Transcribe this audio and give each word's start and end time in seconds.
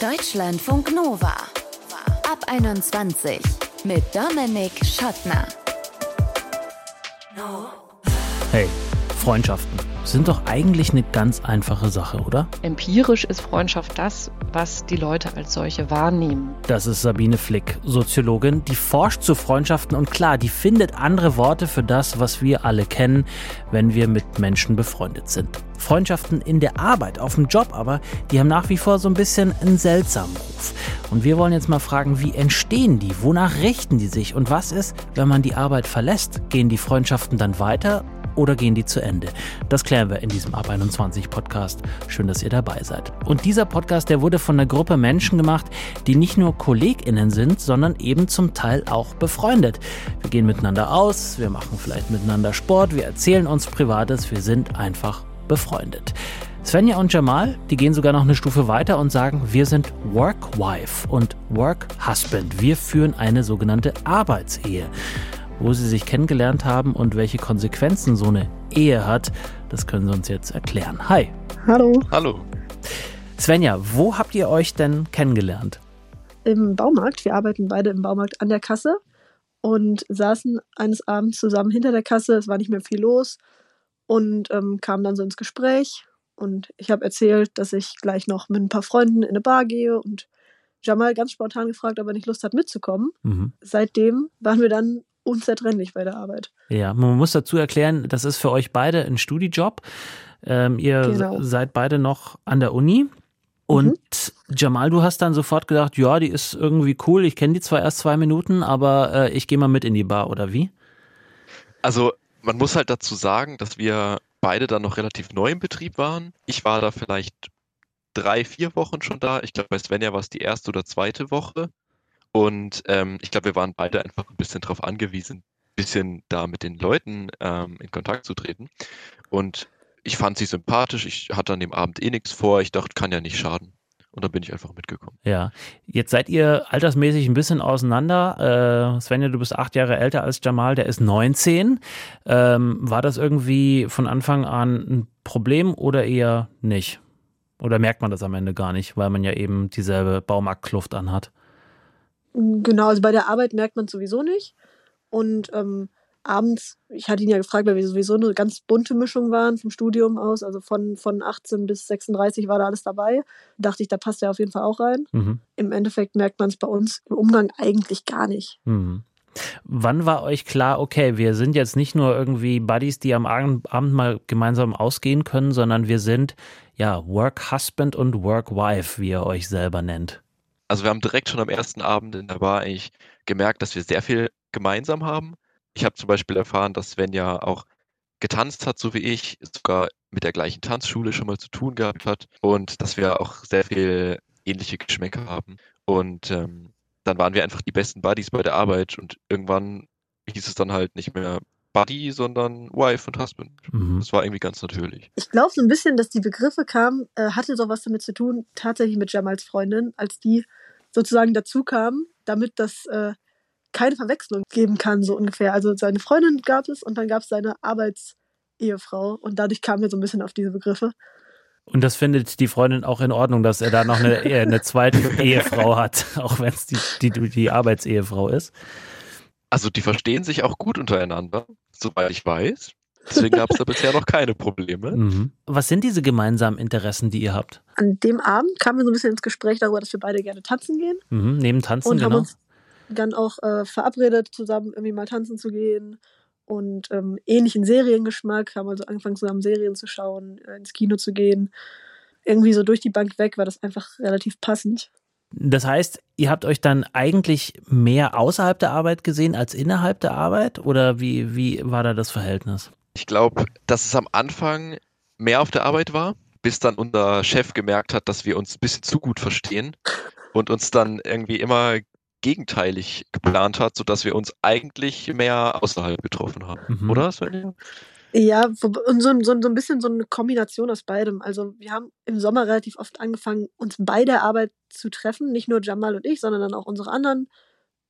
Deutschlandfunk 0.00 0.92
Nova. 0.94 1.34
Ab 2.30 2.44
21 2.48 3.40
mit 3.84 4.04
Dominik 4.14 4.72
Schottner. 4.84 5.46
Hey, 8.52 8.68
Freundschaften 9.18 9.95
sind 10.06 10.28
doch 10.28 10.42
eigentlich 10.46 10.90
eine 10.90 11.02
ganz 11.02 11.40
einfache 11.40 11.88
Sache, 11.88 12.18
oder? 12.18 12.48
Empirisch 12.62 13.24
ist 13.24 13.40
Freundschaft 13.40 13.98
das, 13.98 14.30
was 14.52 14.86
die 14.86 14.96
Leute 14.96 15.36
als 15.36 15.52
solche 15.52 15.90
wahrnehmen. 15.90 16.54
Das 16.66 16.86
ist 16.86 17.02
Sabine 17.02 17.36
Flick, 17.36 17.78
Soziologin, 17.84 18.64
die 18.64 18.74
forscht 18.74 19.22
zu 19.22 19.34
Freundschaften 19.34 19.96
und 19.96 20.10
klar, 20.10 20.38
die 20.38 20.48
findet 20.48 20.94
andere 20.94 21.36
Worte 21.36 21.66
für 21.66 21.82
das, 21.82 22.18
was 22.20 22.42
wir 22.42 22.64
alle 22.64 22.86
kennen, 22.86 23.24
wenn 23.70 23.94
wir 23.94 24.08
mit 24.08 24.38
Menschen 24.38 24.76
befreundet 24.76 25.28
sind. 25.28 25.48
Freundschaften 25.78 26.40
in 26.40 26.60
der 26.60 26.78
Arbeit, 26.78 27.18
auf 27.18 27.34
dem 27.34 27.46
Job 27.46 27.68
aber, 27.72 28.00
die 28.30 28.40
haben 28.40 28.48
nach 28.48 28.68
wie 28.68 28.76
vor 28.76 28.98
so 28.98 29.08
ein 29.08 29.14
bisschen 29.14 29.54
einen 29.60 29.78
seltsamen 29.78 30.34
Ruf. 30.36 30.74
Und 31.10 31.22
wir 31.24 31.38
wollen 31.38 31.52
jetzt 31.52 31.68
mal 31.68 31.78
fragen, 31.78 32.20
wie 32.20 32.34
entstehen 32.34 32.98
die? 32.98 33.12
Wonach 33.22 33.56
richten 33.62 33.98
die 33.98 34.08
sich? 34.08 34.34
Und 34.34 34.50
was 34.50 34.72
ist, 34.72 34.96
wenn 35.14 35.28
man 35.28 35.42
die 35.42 35.54
Arbeit 35.54 35.86
verlässt? 35.86 36.40
Gehen 36.48 36.68
die 36.68 36.78
Freundschaften 36.78 37.38
dann 37.38 37.58
weiter 37.58 38.04
oder 38.36 38.54
gehen 38.54 38.74
die 38.74 38.84
zu 38.84 39.02
Ende? 39.02 39.28
Das 39.68 39.84
klären 39.84 40.10
wir 40.10 40.22
in 40.22 40.28
diesem 40.28 40.54
Ab 40.54 40.70
21 40.70 41.30
Podcast. 41.30 41.82
Schön, 42.08 42.26
dass 42.26 42.42
ihr 42.42 42.50
dabei 42.50 42.82
seid. 42.82 43.12
Und 43.26 43.44
dieser 43.44 43.64
Podcast, 43.64 44.08
der 44.08 44.20
wurde 44.20 44.38
von 44.38 44.56
einer 44.56 44.66
Gruppe 44.66 44.96
Menschen 44.96 45.38
gemacht, 45.38 45.66
die 46.06 46.14
nicht 46.14 46.38
nur 46.38 46.56
KollegInnen 46.56 47.30
sind, 47.30 47.60
sondern 47.60 47.96
eben 47.98 48.28
zum 48.28 48.54
Teil 48.54 48.84
auch 48.88 49.14
befreundet. 49.14 49.80
Wir 50.20 50.30
gehen 50.30 50.46
miteinander 50.46 50.92
aus, 50.92 51.38
wir 51.38 51.50
machen 51.50 51.78
vielleicht 51.78 52.10
miteinander 52.10 52.52
Sport, 52.52 52.94
wir 52.94 53.04
erzählen 53.04 53.46
uns 53.46 53.66
Privates, 53.66 54.30
wir 54.30 54.40
sind 54.40 54.78
einfach 54.78 55.24
befreundet. 55.48 56.14
Svenja 56.66 56.96
und 56.96 57.12
Jamal, 57.12 57.56
die 57.70 57.76
gehen 57.76 57.94
sogar 57.94 58.12
noch 58.12 58.22
eine 58.22 58.34
Stufe 58.34 58.66
weiter 58.66 58.98
und 58.98 59.12
sagen, 59.12 59.40
wir 59.52 59.66
sind 59.66 59.92
Work-Wife 60.12 61.06
und 61.06 61.36
Work-Husband. 61.50 62.60
Wir 62.60 62.76
führen 62.76 63.14
eine 63.14 63.44
sogenannte 63.44 63.94
Arbeitsehe 64.02 64.86
wo 65.58 65.72
sie 65.72 65.88
sich 65.88 66.04
kennengelernt 66.04 66.64
haben 66.64 66.94
und 66.94 67.16
welche 67.16 67.38
Konsequenzen 67.38 68.16
so 68.16 68.26
eine 68.26 68.50
Ehe 68.70 69.06
hat, 69.06 69.32
das 69.68 69.86
können 69.86 70.06
sie 70.06 70.12
uns 70.12 70.28
jetzt 70.28 70.50
erklären. 70.50 71.08
Hi. 71.08 71.30
Hallo. 71.66 72.00
Hallo. 72.10 72.40
Svenja, 73.38 73.78
wo 73.94 74.16
habt 74.16 74.34
ihr 74.34 74.48
euch 74.48 74.74
denn 74.74 75.10
kennengelernt? 75.10 75.80
Im 76.44 76.76
Baumarkt. 76.76 77.24
Wir 77.24 77.34
arbeiten 77.34 77.68
beide 77.68 77.90
im 77.90 78.02
Baumarkt 78.02 78.40
an 78.40 78.48
der 78.48 78.60
Kasse 78.60 78.96
und 79.60 80.04
saßen 80.08 80.60
eines 80.76 81.06
Abends 81.08 81.38
zusammen 81.38 81.70
hinter 81.70 81.92
der 81.92 82.02
Kasse. 82.02 82.36
Es 82.36 82.48
war 82.48 82.58
nicht 82.58 82.70
mehr 82.70 82.80
viel 82.80 83.00
los 83.00 83.38
und 84.06 84.50
ähm, 84.50 84.78
kamen 84.80 85.04
dann 85.04 85.16
so 85.16 85.22
ins 85.22 85.36
Gespräch. 85.36 86.06
Und 86.36 86.72
ich 86.76 86.90
habe 86.90 87.04
erzählt, 87.04 87.50
dass 87.54 87.72
ich 87.72 87.94
gleich 88.00 88.26
noch 88.26 88.48
mit 88.48 88.62
ein 88.62 88.68
paar 88.68 88.82
Freunden 88.82 89.22
in 89.22 89.30
eine 89.30 89.40
Bar 89.40 89.64
gehe 89.64 90.00
und 90.00 90.28
Jamal 90.82 91.14
ganz 91.14 91.32
spontan 91.32 91.66
gefragt, 91.66 91.98
ob 91.98 92.06
er 92.06 92.12
nicht 92.12 92.26
Lust 92.26 92.44
hat 92.44 92.54
mitzukommen. 92.54 93.10
Mhm. 93.22 93.52
Seitdem 93.60 94.28
waren 94.38 94.60
wir 94.60 94.68
dann 94.68 95.02
unzertrennlich 95.26 95.94
bei 95.94 96.04
der 96.04 96.16
Arbeit. 96.16 96.52
Ja, 96.68 96.94
man 96.94 97.16
muss 97.16 97.32
dazu 97.32 97.56
erklären, 97.56 98.08
das 98.08 98.24
ist 98.24 98.36
für 98.36 98.50
euch 98.50 98.72
beide 98.72 99.04
ein 99.04 99.18
Studijob. 99.18 99.82
Ähm, 100.44 100.78
ihr 100.78 101.02
genau. 101.02 101.42
seid 101.42 101.72
beide 101.72 101.98
noch 101.98 102.38
an 102.44 102.60
der 102.60 102.72
Uni. 102.72 103.06
Und 103.66 103.98
mhm. 104.48 104.54
Jamal, 104.56 104.90
du 104.90 105.02
hast 105.02 105.18
dann 105.22 105.34
sofort 105.34 105.66
gedacht, 105.66 105.96
ja, 105.96 106.20
die 106.20 106.28
ist 106.28 106.54
irgendwie 106.54 106.96
cool. 107.06 107.24
Ich 107.24 107.34
kenne 107.34 107.54
die 107.54 107.60
zwar 107.60 107.82
erst 107.82 107.98
zwei 107.98 108.16
Minuten, 108.16 108.62
aber 108.62 109.12
äh, 109.12 109.30
ich 109.32 109.48
gehe 109.48 109.58
mal 109.58 109.68
mit 109.68 109.84
in 109.84 109.94
die 109.94 110.04
Bar, 110.04 110.30
oder 110.30 110.52
wie? 110.52 110.70
Also 111.82 112.12
man 112.42 112.56
muss 112.56 112.76
halt 112.76 112.90
dazu 112.90 113.16
sagen, 113.16 113.58
dass 113.58 113.76
wir 113.76 114.18
beide 114.40 114.68
dann 114.68 114.82
noch 114.82 114.96
relativ 114.96 115.32
neu 115.32 115.50
im 115.50 115.58
Betrieb 115.58 115.98
waren. 115.98 116.32
Ich 116.46 116.64
war 116.64 116.80
da 116.80 116.92
vielleicht 116.92 117.34
drei, 118.14 118.44
vier 118.44 118.74
Wochen 118.76 119.02
schon 119.02 119.18
da. 119.18 119.40
Ich 119.42 119.52
glaube, 119.52 119.68
bei 119.70 119.78
Svenja 119.78 120.12
war 120.12 120.20
es 120.20 120.30
die 120.30 120.38
erste 120.38 120.70
oder 120.70 120.84
zweite 120.84 121.32
Woche. 121.32 121.68
Und 122.36 122.82
ähm, 122.86 123.16
ich 123.22 123.30
glaube, 123.30 123.46
wir 123.46 123.54
waren 123.54 123.72
beide 123.74 124.04
einfach 124.04 124.28
ein 124.28 124.36
bisschen 124.36 124.60
darauf 124.60 124.84
angewiesen, 124.84 125.38
ein 125.38 125.74
bisschen 125.74 126.22
da 126.28 126.46
mit 126.46 126.62
den 126.62 126.76
Leuten 126.76 127.28
ähm, 127.40 127.78
in 127.80 127.90
Kontakt 127.90 128.26
zu 128.26 128.34
treten. 128.34 128.68
Und 129.30 129.68
ich 130.02 130.18
fand 130.18 130.36
sie 130.36 130.44
sympathisch. 130.44 131.06
Ich 131.06 131.30
hatte 131.32 131.54
an 131.54 131.60
dem 131.60 131.72
Abend 131.72 132.02
eh 132.02 132.10
nichts 132.10 132.32
vor. 132.32 132.60
Ich 132.60 132.72
dachte, 132.72 132.90
kann 132.94 133.10
ja 133.10 133.22
nicht 133.22 133.38
schaden. 133.38 133.72
Und 134.10 134.22
dann 134.22 134.32
bin 134.32 134.42
ich 134.42 134.52
einfach 134.52 134.74
mitgekommen. 134.74 135.16
Ja, 135.24 135.50
jetzt 135.86 136.10
seid 136.10 136.28
ihr 136.28 136.66
altersmäßig 136.68 137.26
ein 137.26 137.32
bisschen 137.32 137.62
auseinander. 137.62 138.96
Äh, 138.98 139.00
Svenja, 139.00 139.28
du 139.28 139.38
bist 139.38 139.58
acht 139.58 139.74
Jahre 139.74 139.96
älter 139.96 140.22
als 140.22 140.40
Jamal, 140.44 140.74
der 140.74 140.84
ist 140.84 141.00
19. 141.00 141.80
Ähm, 142.26 142.78
war 142.82 143.00
das 143.00 143.16
irgendwie 143.16 143.86
von 143.88 144.06
Anfang 144.06 144.44
an 144.44 144.74
ein 144.74 145.06
Problem 145.24 145.72
oder 145.72 146.04
eher 146.04 146.50
nicht? 146.60 147.00
Oder 147.62 147.78
merkt 147.78 148.02
man 148.02 148.10
das 148.10 148.22
am 148.22 148.34
Ende 148.34 148.52
gar 148.52 148.74
nicht, 148.74 148.94
weil 148.98 149.08
man 149.08 149.24
ja 149.24 149.32
eben 149.32 149.70
dieselbe 149.70 150.20
Baumarktkluft 150.20 150.94
anhat? 150.94 151.32
Genau, 152.36 152.88
also 152.88 153.00
bei 153.00 153.12
der 153.12 153.28
Arbeit 153.28 153.54
merkt 153.54 153.76
man 153.76 153.88
sowieso 153.88 154.22
nicht. 154.22 154.54
Und 155.08 155.48
ähm, 155.54 155.88
abends, 156.22 156.76
ich 156.88 157.08
hatte 157.08 157.22
ihn 157.22 157.30
ja 157.30 157.38
gefragt, 157.38 157.66
weil 157.66 157.76
wir 157.76 157.88
sowieso 157.88 158.14
eine 158.14 158.34
ganz 158.34 158.60
bunte 158.60 158.94
Mischung 158.94 159.30
waren 159.30 159.56
vom 159.56 159.70
Studium 159.70 160.18
aus, 160.18 160.42
also 160.42 160.60
von, 160.60 160.98
von 160.98 161.22
18 161.22 161.66
bis 161.66 161.86
36 161.86 162.46
war 162.46 162.58
da 162.58 162.66
alles 162.66 162.82
dabei. 162.82 163.22
Dachte 163.56 163.82
ich, 163.82 163.88
da 163.88 163.96
passt 163.96 164.22
er 164.22 164.30
auf 164.30 164.38
jeden 164.38 164.52
Fall 164.52 164.64
auch 164.64 164.80
rein. 164.80 165.06
Mhm. 165.12 165.40
Im 165.56 165.72
Endeffekt 165.72 166.14
merkt 166.14 166.38
man 166.38 166.50
es 166.50 166.58
bei 166.58 166.66
uns 166.66 167.00
im 167.08 167.16
Umgang 167.16 167.50
eigentlich 167.56 168.04
gar 168.04 168.26
nicht. 168.26 168.60
Mhm. 168.64 169.04
Wann 169.64 170.04
war 170.04 170.22
euch 170.22 170.44
klar, 170.44 170.78
okay, 170.80 171.16
wir 171.16 171.34
sind 171.34 171.54
jetzt 171.54 171.76
nicht 171.76 171.94
nur 171.94 172.14
irgendwie 172.16 172.60
Buddies, 172.60 172.98
die 172.98 173.14
am 173.14 173.26
Abend 173.26 173.92
mal 173.92 174.20
gemeinsam 174.26 174.74
ausgehen 174.74 175.24
können, 175.24 175.52
sondern 175.52 175.88
wir 175.88 176.00
sind 176.00 176.36
ja 176.74 177.06
Work 177.06 177.50
Husband 177.50 177.96
und 177.96 178.22
Work 178.22 178.50
Wife, 178.50 179.00
wie 179.00 179.10
ihr 179.10 179.24
euch 179.24 179.48
selber 179.48 179.80
nennt? 179.80 180.22
Also 180.68 180.84
wir 180.84 180.90
haben 180.90 181.00
direkt 181.00 181.28
schon 181.28 181.40
am 181.40 181.48
ersten 181.48 181.82
Abend 181.82 182.14
in 182.14 182.28
der 182.28 182.38
Bar 182.38 182.60
eigentlich 182.60 182.90
gemerkt, 183.26 183.62
dass 183.62 183.74
wir 183.74 183.82
sehr 183.82 184.02
viel 184.02 184.30
gemeinsam 184.52 185.04
haben. 185.04 185.34
Ich 185.74 185.84
habe 185.84 185.94
zum 185.94 186.08
Beispiel 186.08 186.36
erfahren, 186.36 186.72
dass 186.72 186.92
Svenja 186.92 187.42
auch 187.42 187.64
getanzt 188.20 188.66
hat, 188.66 188.78
so 188.78 188.94
wie 188.94 188.98
ich, 189.00 189.38
sogar 189.40 189.88
mit 190.10 190.24
der 190.24 190.32
gleichen 190.32 190.60
Tanzschule 190.62 191.12
schon 191.12 191.26
mal 191.26 191.38
zu 191.38 191.48
tun 191.50 191.74
gehabt 191.74 192.06
hat 192.06 192.26
und 192.40 192.80
dass 192.80 192.96
wir 192.96 193.20
auch 193.20 193.44
sehr 193.44 193.64
viel 193.64 194.18
ähnliche 194.44 194.78
Geschmäcker 194.78 195.26
haben. 195.26 195.56
Und 195.84 196.30
ähm, 196.30 196.72
dann 197.04 197.18
waren 197.18 197.34
wir 197.34 197.44
einfach 197.44 197.62
die 197.62 197.72
besten 197.72 198.00
Buddies 198.00 198.30
bei 198.30 198.42
der 198.42 198.54
Arbeit 198.54 198.98
und 198.98 199.18
irgendwann 199.28 199.86
hieß 200.28 200.48
es 200.48 200.54
dann 200.54 200.72
halt 200.72 200.96
nicht 200.96 201.14
mehr 201.14 201.40
Buddy, 201.76 202.10
sondern 202.10 202.70
Wife 202.72 203.06
und 203.06 203.18
Husband. 203.18 203.50
Mhm. 203.70 203.98
Das 203.98 204.10
war 204.10 204.24
irgendwie 204.24 204.38
ganz 204.38 204.62
natürlich. 204.62 205.10
Ich 205.14 205.28
glaube 205.28 205.50
so 205.54 205.60
ein 205.60 205.68
bisschen, 205.68 205.98
dass 205.98 206.08
die 206.08 206.20
Begriffe 206.20 206.64
kamen, 206.64 207.06
äh, 207.16 207.32
hatte 207.32 207.54
doch 207.54 207.68
was 207.68 207.82
damit 207.82 208.00
zu 208.00 208.14
tun, 208.14 208.46
tatsächlich 208.54 208.96
mit 208.96 209.12
Jamals 209.12 209.44
Freundin, 209.44 209.92
als 209.98 210.18
die 210.18 210.46
sozusagen 210.90 211.34
dazu 211.34 211.64
kamen, 211.64 212.06
damit 212.24 212.54
das 212.56 212.86
äh, 212.86 213.12
keine 213.72 213.94
Verwechslung 213.94 214.42
geben 214.50 214.78
kann, 214.78 215.02
so 215.02 215.18
ungefähr. 215.18 215.52
Also 215.52 215.76
seine 215.76 215.98
Freundin 215.98 216.38
gab 216.38 216.66
es 216.70 216.82
und 216.82 216.96
dann 216.96 217.08
gab 217.08 217.22
es 217.22 217.28
seine 217.28 217.56
Arbeitsehefrau 217.60 219.18
und 219.20 219.38
dadurch 219.38 219.60
kamen 219.60 219.82
wir 219.82 219.90
so 219.90 219.98
ein 219.98 220.00
bisschen 220.00 220.22
auf 220.22 220.32
diese 220.32 220.52
Begriffe. 220.52 220.92
Und 221.66 221.82
das 221.82 221.94
findet 221.94 222.40
die 222.40 222.48
Freundin 222.48 222.84
auch 222.84 223.02
in 223.02 223.12
Ordnung, 223.12 223.42
dass 223.42 223.60
er 223.60 223.70
da 223.70 223.84
noch 223.84 224.00
eine, 224.00 224.20
eine 224.24 224.62
zweite 224.62 225.22
Ehefrau 225.22 225.76
hat, 225.76 226.06
auch 226.16 226.40
wenn 226.40 226.54
es 226.54 226.64
die, 226.64 226.78
die, 227.02 227.28
die 227.28 227.50
Arbeitsehefrau 227.50 228.28
ist. 228.28 228.54
Also 229.50 229.70
die 229.70 229.80
verstehen 229.80 230.24
sich 230.24 230.42
auch 230.42 230.58
gut 230.58 230.78
untereinander, 230.78 231.46
soweit 231.70 232.10
ich 232.10 232.24
weiß. 232.24 232.72
Deswegen 233.08 233.36
gab 233.36 233.50
es 233.50 233.58
da 233.58 233.64
bisher 233.64 233.92
noch 233.92 234.06
keine 234.06 234.34
Probleme. 234.34 234.96
Mhm. 234.96 235.32
Was 235.46 235.68
sind 235.68 235.84
diese 235.84 236.02
gemeinsamen 236.02 236.58
Interessen, 236.58 237.10
die 237.10 237.22
ihr 237.22 237.34
habt? 237.34 237.62
An 237.76 237.98
dem 238.00 238.20
Abend 238.20 238.58
kamen 238.58 238.78
wir 238.78 238.84
so 238.84 238.90
ein 238.90 238.92
bisschen 238.92 239.10
ins 239.10 239.22
Gespräch 239.22 239.58
darüber, 239.60 239.80
dass 239.80 239.92
wir 239.92 240.00
beide 240.00 240.22
gerne 240.22 240.42
tanzen 240.42 240.78
gehen. 240.78 240.98
Mhm, 241.10 241.38
neben 241.38 241.62
Tanzen, 241.62 241.88
und 241.90 241.98
genau. 241.98 242.10
haben 242.10 242.18
uns 242.18 242.36
dann 242.88 243.14
auch 243.14 243.38
äh, 243.42 243.64
verabredet, 243.64 244.28
zusammen 244.32 244.68
irgendwie 244.68 244.92
mal 244.92 245.06
tanzen 245.06 245.38
zu 245.38 245.50
gehen 245.50 245.98
und 246.44 246.88
ähm, 246.90 247.18
ähnlichen 247.26 247.64
Seriengeschmack, 247.64 248.54
haben 248.54 248.68
also 248.68 248.84
angefangen 248.84 249.16
zusammen 249.16 249.42
Serien 249.42 249.74
zu 249.74 249.86
schauen, 249.86 250.38
äh, 250.38 250.56
ins 250.56 250.72
Kino 250.72 250.96
zu 250.96 251.12
gehen. 251.12 251.50
Irgendwie 252.24 252.52
so 252.52 252.62
durch 252.62 252.80
die 252.80 252.90
Bank 252.90 253.18
weg 253.18 253.38
war 253.38 253.44
das 253.44 253.62
einfach 253.62 253.98
relativ 253.98 254.40
passend. 254.40 254.90
Das 255.32 255.66
heißt, 255.66 256.02
ihr 256.16 256.30
habt 256.30 256.44
euch 256.44 256.60
dann 256.60 256.84
eigentlich 256.92 257.54
mehr 257.66 258.18
außerhalb 258.18 258.58
der 258.58 258.70
Arbeit 258.72 259.04
gesehen 259.04 259.34
als 259.34 259.54
innerhalb 259.54 260.00
der 260.00 260.12
Arbeit? 260.12 260.58
Oder 260.58 261.00
wie, 261.00 261.34
wie 261.34 261.60
war 261.64 261.82
da 261.82 261.94
das 261.94 262.10
Verhältnis? 262.10 262.70
Ich 262.94 263.06
glaube, 263.06 263.44
dass 263.66 263.84
es 263.84 263.94
am 263.94 264.08
Anfang 264.12 264.78
mehr 265.18 265.42
auf 265.42 265.50
der 265.50 265.64
Arbeit 265.64 265.92
war, 265.92 266.14
bis 266.42 266.58
dann 266.58 266.76
unser 266.76 267.24
Chef 267.24 267.54
gemerkt 267.54 267.92
hat, 267.92 268.08
dass 268.08 268.24
wir 268.24 268.36
uns 268.36 268.54
ein 268.54 268.60
bisschen 268.60 268.82
zu 268.82 269.00
gut 269.00 269.20
verstehen 269.20 269.76
und 270.32 270.50
uns 270.50 270.70
dann 270.70 271.00
irgendwie 271.04 271.40
immer 271.40 271.78
gegenteilig 272.22 273.06
geplant 273.12 273.60
hat, 273.60 273.76
sodass 273.76 274.04
wir 274.04 274.14
uns 274.14 274.32
eigentlich 274.42 275.12
mehr 275.12 275.62
außerhalb 275.62 276.02
getroffen 276.02 276.46
haben. 276.46 276.60
Mhm. 276.68 276.90
Oder, 276.90 277.12
Svenja? 277.12 277.52
Ja, 278.18 278.46
und 278.46 279.02
so, 279.02 279.12
so, 279.20 279.34
so 279.42 279.48
ein 279.48 279.54
bisschen 279.54 279.80
so 279.82 279.88
eine 279.88 280.04
Kombination 280.04 280.70
aus 280.70 280.82
beidem. 280.82 281.20
Also 281.20 281.54
wir 281.58 281.70
haben 281.70 281.92
im 282.06 282.18
Sommer 282.18 282.46
relativ 282.46 282.78
oft 282.78 282.98
angefangen, 282.98 283.48
uns 283.56 283.76
bei 283.78 284.06
der 284.06 284.22
Arbeit 284.22 284.52
zu 284.70 284.88
treffen. 284.88 285.32
Nicht 285.32 285.48
nur 285.48 285.60
Jamal 285.62 285.94
und 285.96 286.06
ich, 286.06 286.20
sondern 286.20 286.40
dann 286.40 286.54
auch 286.54 286.64
unsere 286.64 286.90
anderen 286.90 287.28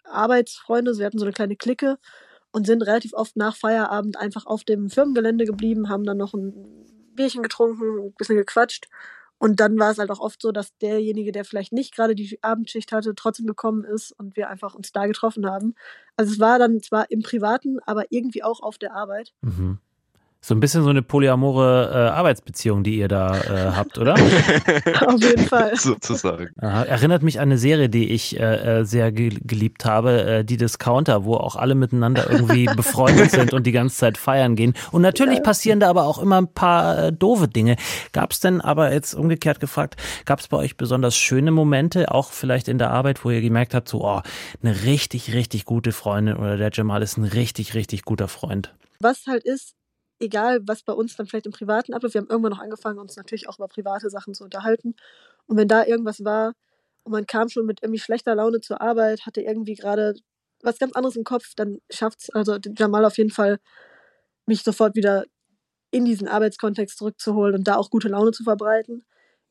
Arbeitsfreunde. 0.04 0.98
Wir 0.98 1.06
hatten 1.06 1.18
so 1.18 1.24
eine 1.26 1.32
kleine 1.32 1.56
Clique 1.56 1.98
und 2.52 2.66
sind 2.66 2.82
relativ 2.82 3.12
oft 3.14 3.36
nach 3.36 3.56
Feierabend 3.56 4.16
einfach 4.16 4.46
auf 4.46 4.64
dem 4.64 4.90
Firmengelände 4.90 5.44
geblieben, 5.46 5.88
haben 5.90 6.04
dann 6.04 6.18
noch 6.18 6.34
ein 6.34 6.54
Bierchen 7.14 7.42
getrunken, 7.42 8.08
ein 8.08 8.14
bisschen 8.18 8.36
gequatscht 8.36 8.88
Und 9.38 9.60
dann 9.60 9.78
war 9.78 9.92
es 9.92 9.98
halt 9.98 10.10
auch 10.10 10.20
oft 10.20 10.42
so, 10.42 10.52
dass 10.52 10.76
derjenige, 10.78 11.32
der 11.32 11.44
vielleicht 11.44 11.72
nicht 11.72 11.94
gerade 11.94 12.14
die 12.14 12.38
Abendschicht 12.42 12.92
hatte, 12.92 13.14
trotzdem 13.14 13.46
gekommen 13.46 13.84
ist 13.84 14.12
und 14.12 14.36
wir 14.36 14.48
einfach 14.50 14.74
uns 14.74 14.92
da 14.92 15.06
getroffen 15.06 15.46
haben. 15.46 15.74
Also 16.16 16.32
es 16.32 16.40
war 16.40 16.58
dann 16.58 16.80
zwar 16.82 17.10
im 17.10 17.22
Privaten, 17.22 17.78
aber 17.86 18.06
irgendwie 18.10 18.42
auch 18.44 18.60
auf 18.60 18.78
der 18.78 18.94
Arbeit. 18.94 19.34
Mhm. 19.42 19.80
So 20.46 20.54
ein 20.54 20.60
bisschen 20.60 20.84
so 20.84 20.90
eine 20.90 21.02
polyamore 21.02 21.90
äh, 21.92 21.96
Arbeitsbeziehung, 22.10 22.84
die 22.84 22.98
ihr 22.98 23.08
da 23.08 23.36
äh, 23.36 23.72
habt, 23.74 23.98
oder? 23.98 24.14
Auf 25.04 25.20
jeden 25.20 25.44
Fall. 25.44 25.74
Sozusagen. 25.74 26.50
Aha, 26.60 26.84
erinnert 26.84 27.24
mich 27.24 27.40
an 27.40 27.48
eine 27.48 27.58
Serie, 27.58 27.88
die 27.88 28.12
ich 28.12 28.38
äh, 28.38 28.82
äh 28.82 28.84
sehr 28.84 29.10
ge 29.10 29.36
geliebt 29.42 29.84
habe, 29.84 30.22
äh, 30.22 30.44
die 30.44 30.56
Discounter, 30.56 31.24
wo 31.24 31.34
auch 31.34 31.56
alle 31.56 31.74
miteinander 31.74 32.30
irgendwie 32.30 32.66
befreundet 32.76 33.32
sind 33.32 33.54
und 33.54 33.66
die 33.66 33.72
ganze 33.72 33.96
Zeit 33.96 34.18
feiern 34.18 34.54
gehen. 34.54 34.74
Und 34.92 35.02
natürlich 35.02 35.42
passieren 35.42 35.80
da 35.80 35.90
aber 35.90 36.04
auch 36.04 36.20
immer 36.20 36.40
ein 36.40 36.46
paar 36.46 37.06
äh, 37.06 37.12
doofe 37.12 37.48
Dinge. 37.48 37.74
Gab 38.12 38.30
es 38.30 38.38
denn 38.38 38.60
aber 38.60 38.92
jetzt 38.92 39.14
umgekehrt 39.14 39.58
gefragt, 39.58 39.96
gab 40.26 40.38
es 40.38 40.46
bei 40.46 40.58
euch 40.58 40.76
besonders 40.76 41.16
schöne 41.16 41.50
Momente, 41.50 42.14
auch 42.14 42.30
vielleicht 42.30 42.68
in 42.68 42.78
der 42.78 42.92
Arbeit, 42.92 43.24
wo 43.24 43.30
ihr 43.30 43.40
gemerkt 43.40 43.74
habt, 43.74 43.88
so, 43.88 44.04
oh, 44.04 44.22
eine 44.62 44.84
richtig, 44.84 45.34
richtig 45.34 45.64
gute 45.64 45.90
Freundin 45.90 46.36
oder 46.36 46.56
der 46.56 46.70
Jamal 46.72 47.02
ist 47.02 47.16
ein 47.16 47.24
richtig, 47.24 47.74
richtig 47.74 48.04
guter 48.04 48.28
Freund? 48.28 48.72
Was 49.00 49.26
halt 49.26 49.42
ist, 49.42 49.74
egal 50.18 50.60
was 50.66 50.82
bei 50.82 50.92
uns 50.92 51.16
dann 51.16 51.26
vielleicht 51.26 51.46
im 51.46 51.52
Privaten 51.52 51.94
abläuft, 51.94 52.14
wir 52.14 52.20
haben 52.20 52.28
irgendwann 52.28 52.52
noch 52.52 52.60
angefangen, 52.60 52.98
uns 52.98 53.16
natürlich 53.16 53.48
auch 53.48 53.58
über 53.58 53.68
private 53.68 54.10
Sachen 54.10 54.34
zu 54.34 54.44
unterhalten. 54.44 54.94
Und 55.46 55.56
wenn 55.56 55.68
da 55.68 55.84
irgendwas 55.84 56.24
war 56.24 56.52
und 57.04 57.12
man 57.12 57.26
kam 57.26 57.48
schon 57.48 57.66
mit 57.66 57.82
irgendwie 57.82 58.00
schlechter 58.00 58.34
Laune 58.34 58.60
zur 58.60 58.80
Arbeit, 58.80 59.26
hatte 59.26 59.40
irgendwie 59.40 59.74
gerade 59.74 60.14
was 60.62 60.78
ganz 60.78 60.94
anderes 60.94 61.16
im 61.16 61.24
Kopf, 61.24 61.54
dann 61.54 61.78
schafft 61.90 62.22
es 62.22 62.30
also 62.30 62.56
Jamal 62.76 63.04
auf 63.04 63.18
jeden 63.18 63.30
Fall, 63.30 63.58
mich 64.46 64.62
sofort 64.62 64.94
wieder 64.94 65.24
in 65.90 66.04
diesen 66.04 66.28
Arbeitskontext 66.28 66.98
zurückzuholen 66.98 67.54
und 67.54 67.64
da 67.64 67.76
auch 67.76 67.90
gute 67.90 68.08
Laune 68.08 68.32
zu 68.32 68.44
verbreiten. 68.44 69.04